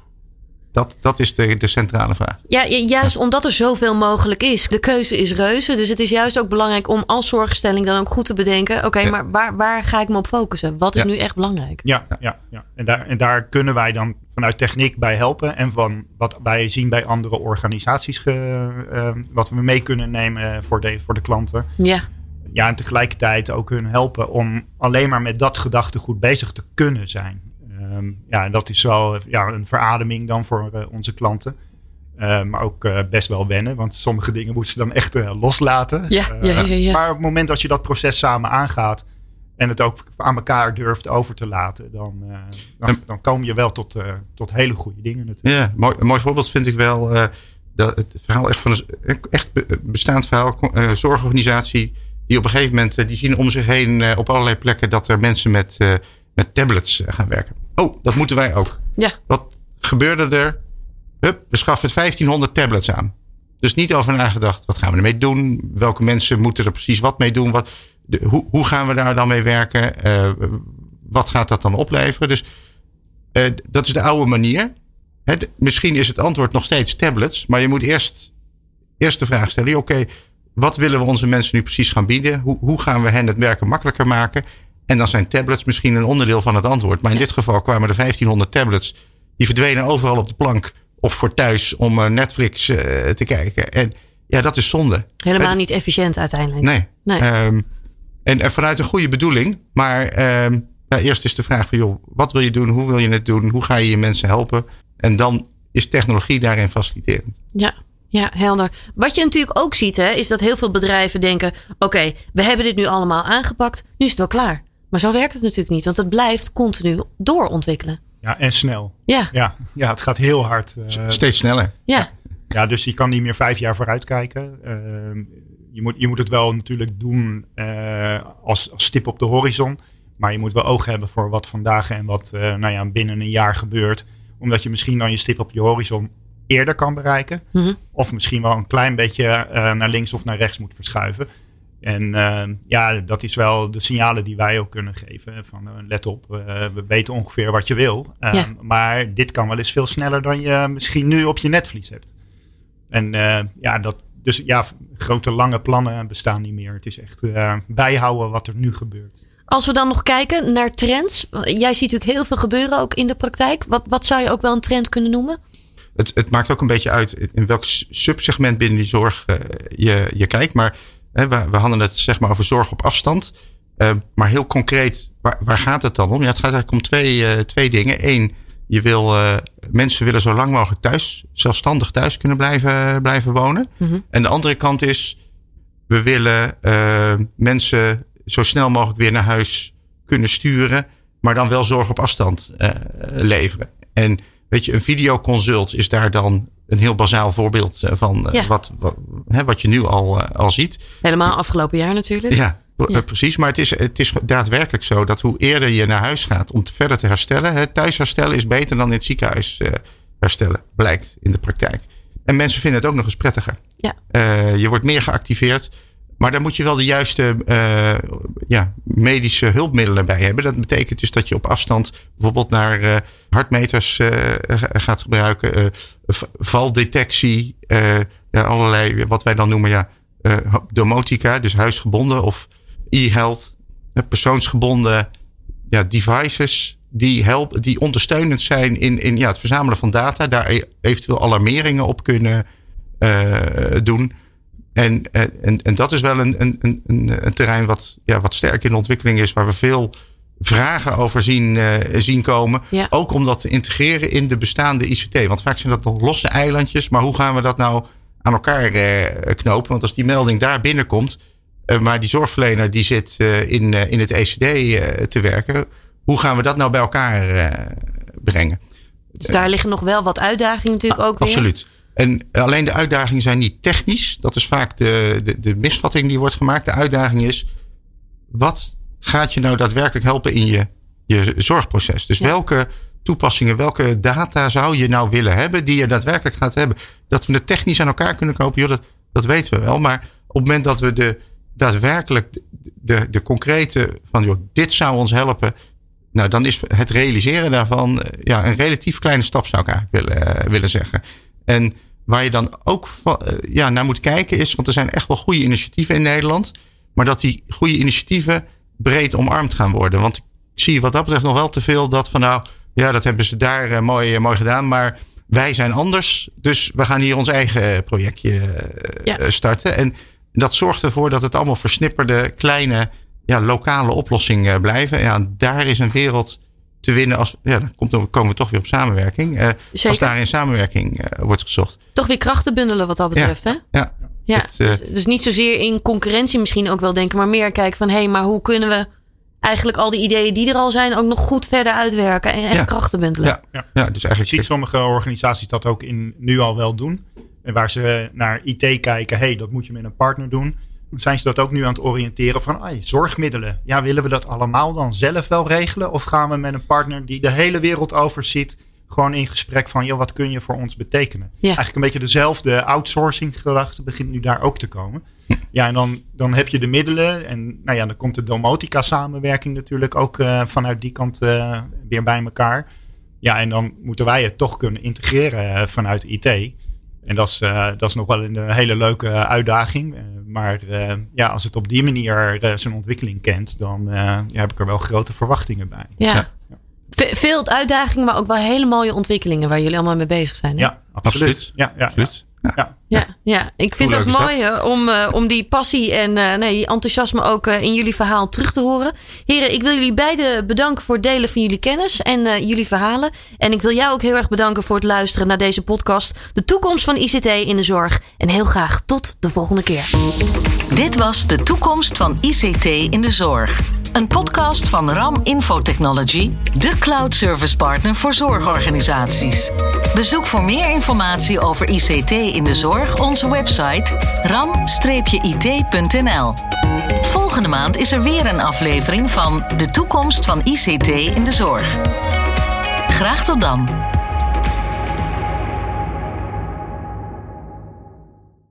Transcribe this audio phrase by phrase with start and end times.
[0.73, 2.37] Dat, dat is de, de centrale vraag.
[2.47, 4.67] Ja, juist omdat er zoveel mogelijk is.
[4.67, 5.75] De keuze is reuze.
[5.75, 8.85] Dus het is juist ook belangrijk om als zorgstelling dan ook goed te bedenken.
[8.85, 10.77] Oké, maar waar, waar ga ik me op focussen?
[10.77, 11.81] Wat is nu echt belangrijk?
[11.83, 12.63] Ja, ja, ja.
[12.75, 15.57] En, daar, en daar kunnen wij dan vanuit techniek bij helpen.
[15.57, 18.67] En van wat wij zien bij andere organisaties, uh,
[19.31, 21.65] wat we mee kunnen nemen voor de, voor de klanten.
[21.77, 21.99] Ja.
[22.53, 27.09] Ja, en tegelijkertijd ook hun helpen om alleen maar met dat gedachtegoed bezig te kunnen
[27.09, 27.41] zijn.
[27.97, 31.55] Um, ja, dat is wel ja, een verademing dan voor uh, onze klanten.
[32.19, 36.05] Uh, maar ook uh, best wel wennen, want sommige dingen moeten ze dan echt loslaten.
[36.09, 39.05] Ja, ja, ja, ja, Maar op het moment dat je dat proces samen aangaat
[39.55, 42.23] en het ook aan elkaar durft over te laten, dan,
[42.79, 43.97] dan, dan, kom je wel tot,
[44.33, 45.55] tot hele goede dingen natuurlijk.
[45.55, 47.29] Ja, mooi, een mooi voorbeeld vind ik wel
[47.75, 49.51] dat het verhaal echt van een echt
[49.81, 50.59] bestaand verhaal,
[50.95, 51.93] zorgorganisatie,
[52.27, 55.19] die op een gegeven moment, die zien om zich heen op allerlei plekken dat er
[55.19, 55.77] mensen met,
[56.33, 57.62] met tablets gaan werken.
[57.75, 58.79] Oh, dat moeten wij ook.
[58.95, 59.11] Ja.
[59.27, 60.59] Wat gebeurde er?
[61.19, 63.13] Hup, we schaffen 1500 tablets aan.
[63.59, 64.65] Dus niet over nagedacht.
[64.65, 65.71] Wat gaan we ermee doen?
[65.73, 67.51] Welke mensen moeten er precies wat mee doen?
[67.51, 67.69] Wat,
[68.05, 70.07] de, hoe, hoe gaan we daar dan mee werken?
[70.07, 70.31] Uh,
[71.09, 72.27] wat gaat dat dan opleveren?
[72.27, 72.43] Dus
[73.33, 74.73] uh, dat is de oude manier.
[75.23, 77.45] He, misschien is het antwoord nog steeds tablets.
[77.45, 78.33] Maar je moet eerst,
[78.97, 79.75] eerst de vraag stellen.
[79.75, 80.07] Oké, okay,
[80.53, 82.39] wat willen we onze mensen nu precies gaan bieden?
[82.39, 84.43] Hoe, hoe gaan we hen het werken makkelijker maken?
[84.85, 87.01] En dan zijn tablets misschien een onderdeel van het antwoord.
[87.01, 88.95] Maar in dit geval kwamen er 1500 tablets.
[89.37, 90.73] Die verdwenen overal op de plank.
[90.99, 92.77] Of voor thuis om uh, Netflix uh,
[93.09, 93.69] te kijken.
[93.69, 93.93] En
[94.27, 95.05] ja, dat is zonde.
[95.17, 96.61] Helemaal niet efficiënt uiteindelijk.
[96.61, 96.87] Nee.
[97.03, 97.45] nee.
[97.45, 97.65] Um,
[98.23, 99.59] en, en, vanuit een goede bedoeling.
[99.73, 100.01] Maar
[100.45, 102.69] um, nou, eerst is de vraag van joh, wat wil je doen?
[102.69, 103.49] Hoe wil je het doen?
[103.49, 104.65] Hoe ga je je mensen helpen?
[104.97, 107.39] En dan is technologie daarin faciliterend.
[107.51, 107.73] Ja.
[108.07, 108.71] Ja, helder.
[108.95, 112.65] Wat je natuurlijk ook ziet, hè, is dat heel veel bedrijven denken: oké, we hebben
[112.65, 114.63] dit nu allemaal aangepakt, nu is het wel klaar.
[114.93, 117.99] Maar zo werkt het natuurlijk niet, want het blijft continu doorontwikkelen.
[118.21, 118.95] Ja, en snel.
[119.05, 120.75] Ja, ja, ja het gaat heel hard.
[120.77, 121.71] Uh, Steeds sneller.
[121.85, 122.09] Ja.
[122.47, 122.65] ja.
[122.65, 124.59] dus je kan niet meer vijf jaar vooruit kijken.
[124.65, 124.71] Uh,
[125.71, 129.79] je, moet, je moet het wel natuurlijk doen uh, als, als stip op de horizon.
[130.15, 133.29] Maar je moet wel oog hebben voor wat vandaag en wat nou ja, binnen een
[133.29, 134.05] jaar gebeurt.
[134.39, 136.09] Omdat je misschien dan je stip op je horizon
[136.47, 137.41] eerder kan bereiken.
[137.51, 137.75] Mm -hmm.
[137.91, 141.27] Of misschien wel een klein beetje naar links of naar rechts moet verschuiven.
[141.83, 145.45] En uh, ja, dat is wel de signalen die wij ook kunnen geven.
[145.49, 146.37] Van uh, let op, uh,
[146.73, 148.15] we weten ongeveer wat je wil.
[148.19, 148.45] Ja.
[148.61, 152.11] Maar dit kan wel eens veel sneller dan je misschien nu op je netvlies hebt.
[152.89, 153.11] En
[153.61, 154.65] ja, dat, dus ja,
[154.97, 156.73] grote lange plannen bestaan niet meer.
[156.73, 157.21] Het is echt
[157.67, 159.25] bijhouden wat er nu gebeurt.
[159.45, 161.27] Als we dan nog kijken naar trends.
[161.43, 163.63] Jij ziet natuurlijk heel veel gebeuren ook in de praktijk.
[163.63, 165.39] Wat, wat zou je ook wel een trend kunnen noemen?
[165.95, 169.25] Het, het maakt ook een beetje uit in welk subsegment binnen die zorg
[169.75, 170.53] je, je kijkt.
[170.53, 170.75] Maar
[171.13, 173.33] we, we hadden het zeg maar over zorg op afstand.
[173.77, 176.21] Uh, maar heel concreet, waar, waar, gaat het dan om?
[176.21, 178.09] Ja, het gaat eigenlijk om twee, uh, twee dingen.
[178.09, 178.33] Eén,
[178.67, 179.37] je wil, uh,
[179.71, 183.67] mensen willen zo lang mogelijk thuis, zelfstandig thuis kunnen blijven, blijven wonen.
[183.77, 184.05] Mm -hmm.
[184.09, 185.17] En de andere kant is,
[185.87, 186.57] we willen
[187.35, 189.73] mensen zo snel mogelijk weer naar huis
[190.05, 190.87] kunnen sturen.
[191.19, 192.53] Maar dan wel zorg op afstand
[193.11, 193.69] leveren.
[193.93, 198.47] En weet je, een videoconsult is daar dan een heel bazaal voorbeeld van ja.
[198.47, 198.95] wat, wat,
[199.33, 200.79] hè, wat je nu al, al ziet.
[201.01, 202.33] Helemaal afgelopen jaar natuurlijk.
[202.33, 203.01] Ja, ja.
[203.01, 203.37] precies.
[203.37, 206.63] Maar het is, het is daadwerkelijk zo dat hoe eerder je naar huis gaat om
[206.63, 207.53] te verder te herstellen.
[207.53, 209.69] Hè, thuis herstellen is beter dan in het ziekenhuis uh,
[210.19, 211.81] herstellen, blijkt in de praktijk.
[212.25, 213.55] En mensen vinden het ook nog eens prettiger.
[213.77, 213.93] Ja.
[214.11, 215.71] Uh, je wordt meer geactiveerd.
[216.17, 217.93] Maar daar moet je wel de juiste uh,
[218.47, 220.43] ja, medische hulpmiddelen bij hebben.
[220.43, 223.99] Dat betekent dus dat je op afstand bijvoorbeeld naar hartmeters
[224.73, 225.71] gaat gebruiken.
[226.39, 227.55] valdetectie.
[228.33, 229.89] Ja, allerlei, wat wij dan noemen, ja,
[230.71, 231.39] domotica.
[231.39, 232.47] Dus huisgebonden of
[232.89, 233.55] e-health.
[234.09, 235.09] persoonsgebonden
[235.69, 236.77] ja, devices.
[236.89, 240.27] Die, helpen, die ondersteunend zijn in, in ja, het verzamelen van data.
[240.27, 242.45] Daar eventueel alarmeringen op kunnen
[243.83, 244.13] doen.
[244.73, 248.63] En, en, en dat is wel een, een, een, een terrein wat, ja, wat sterk
[248.63, 249.95] in ontwikkeling is, waar we veel
[250.39, 252.61] vragen over zien, uh, zien komen.
[252.69, 252.87] Ja.
[252.89, 255.25] Ook om dat te integreren in de bestaande ICT.
[255.25, 256.89] Want vaak zijn dat nog losse eilandjes.
[256.89, 257.83] Maar hoe gaan we dat nou
[258.23, 259.05] aan elkaar uh,
[259.35, 259.69] knopen?
[259.69, 261.17] Want als die melding daar binnenkomt,
[261.65, 263.15] uh, maar die zorgverlener die zit
[263.47, 264.39] in, in het ECD
[265.09, 265.65] te werken.
[266.03, 267.57] Hoe gaan we dat nou bij elkaar
[268.23, 268.59] brengen?
[269.11, 271.27] Dus daar liggen nog wel wat uitdagingen natuurlijk ook weer.
[271.27, 271.67] Absoluut.
[271.93, 274.17] En alleen de uitdagingen zijn niet technisch.
[274.17, 276.65] Dat is vaak de, de, de misvatting die wordt gemaakt.
[276.65, 277.45] De uitdaging is,
[278.31, 280.67] wat gaat je nou daadwerkelijk helpen in je,
[281.05, 282.05] je zorgproces?
[282.05, 282.25] Dus Ja.
[282.25, 282.67] welke
[283.03, 286.77] toepassingen, welke data zou je nou willen hebben die je daadwerkelijk gaat hebben?
[287.07, 288.77] Dat we het technisch aan elkaar kunnen knopen, joh,
[289.11, 289.79] dat, weten we wel.
[289.79, 291.19] Maar op het moment dat we de,
[291.53, 292.37] daadwerkelijk
[292.73, 295.53] de, de, concrete van, joh, dit zou ons helpen
[296.11, 300.05] Nou, dan is het realiseren daarvan eh, ja, een relatief kleine stap, zou ik eigenlijk
[300.05, 301.01] willen, eh, willen zeggen.
[301.45, 301.73] En
[302.05, 303.13] waar je dan ook eh,
[303.49, 306.51] ja, naar moet kijken is, want er zijn echt wel goede initiatieven in Nederland,
[306.93, 308.45] maar dat die goede initiatieven
[308.77, 310.01] breed omarmd gaan worden.
[310.01, 310.23] Want ik
[310.63, 313.37] zie wat dat betreft nog wel te veel dat van nou, ja, dat hebben ze
[313.37, 317.83] daar uh, mooi, mooi gedaan, maar wij zijn anders, dus we gaan hier ons eigen
[317.83, 318.41] projectje
[319.03, 319.29] ja.
[319.29, 319.75] starten.
[319.77, 319.95] En
[320.31, 322.89] dat zorgt ervoor dat het allemaal versnipperde, kleine
[323.25, 324.99] ja, lokale oplossingen blijven.
[324.99, 326.39] Ja, daar is een wereld
[326.79, 327.17] te winnen.
[327.17, 329.41] Als, ja, dan komen we toch weer op samenwerking.
[329.41, 329.49] Uh,
[329.83, 331.77] als daar in samenwerking uh, wordt gezocht.
[331.93, 333.79] Toch weer krachten bundelen wat dat betreft, ja, hè?
[333.79, 333.93] Ja.
[334.23, 337.51] ja het, uh, dus, dus, niet zozeer in concurrentie misschien ook wel denken, maar meer
[337.51, 338.85] kijken van hé, hey, maar hoe kunnen we
[339.43, 342.55] eigenlijk al die ideeën die er al zijn ook nog goed verder uitwerken en echt
[342.55, 342.63] ja.
[342.63, 343.27] krachten bundelen?
[343.29, 343.65] Ja, ja.
[343.73, 347.05] ja dus eigenlijk je ziet sommige organisaties dat ook in, nu al wel doen.
[347.43, 350.55] En waar ze naar IT kijken, hé, hey, dat moet je met een partner doen
[350.95, 353.59] zijn ze dat ook nu aan het oriënteren van ay, zorgmiddelen.
[353.65, 355.91] Ja, willen we dat allemaal dan zelf wel regelen?
[355.91, 358.57] Of gaan we met een partner die de hele wereld overziet,
[358.93, 361.31] gewoon in gesprek van, joh, wat kun je voor ons betekenen?
[361.35, 361.41] Ja.
[361.41, 365.03] Eigenlijk een beetje dezelfde outsourcing gedachte begint nu daar ook te komen.
[365.51, 368.81] Ja, en dan, dan heb je de middelen en nou ja, dan komt de domotica
[368.81, 372.71] samenwerking natuurlijk ook uh, vanuit die kant uh, weer bij elkaar.
[373.19, 376.25] Ja, en dan moeten wij het toch kunnen integreren uh, vanuit IT.
[377.03, 379.93] En dat is, uh, dat is nog wel een hele leuke uitdaging.
[379.93, 384.51] Uh, maar uh, ja, als het op die manier zijn ontwikkeling kent, dan ja, heb
[384.51, 385.85] ik er wel grote verwachtingen bij.
[385.97, 386.13] Ja.
[386.13, 386.31] ja.
[386.95, 390.57] Veel uitdagingen, maar ook wel hele mooie ontwikkelingen waar jullie allemaal mee bezig zijn.
[390.57, 390.63] Hè?
[390.63, 391.29] Ja, absoluut.
[391.29, 391.51] absoluut.
[391.55, 392.25] Ja, ja, absoluut.
[392.55, 392.77] Ja.
[392.93, 396.51] Ja, ja, ik vind het ook mooi om, uh, om die passie en uh, nee,
[396.51, 398.91] die enthousiasme ook uh, in jullie verhaal terug te horen.
[399.25, 403.11] Heren, ik wil jullie beiden bedanken voor het delen van jullie kennis en jullie verhalen.
[403.37, 406.19] En ik wil jou ook heel erg bedanken voor het luisteren naar deze podcast.
[406.33, 408.01] De toekomst van ICT in de zorg.
[408.17, 409.89] En heel graag tot de volgende keer.
[410.73, 413.61] Dit was de toekomst van ICT in de zorg.
[413.93, 419.51] Een podcast van RAM Infotechnology, de cloud service partner voor zorgorganisaties.
[419.93, 422.55] Bezoek voor meer informatie over ICT in de
[422.87, 425.63] zorg onze website ram-it.nl.
[427.01, 431.77] Volgende maand is er weer een aflevering van De toekomst van ICT in de zorg.
[432.87, 433.92] Graag tot dan.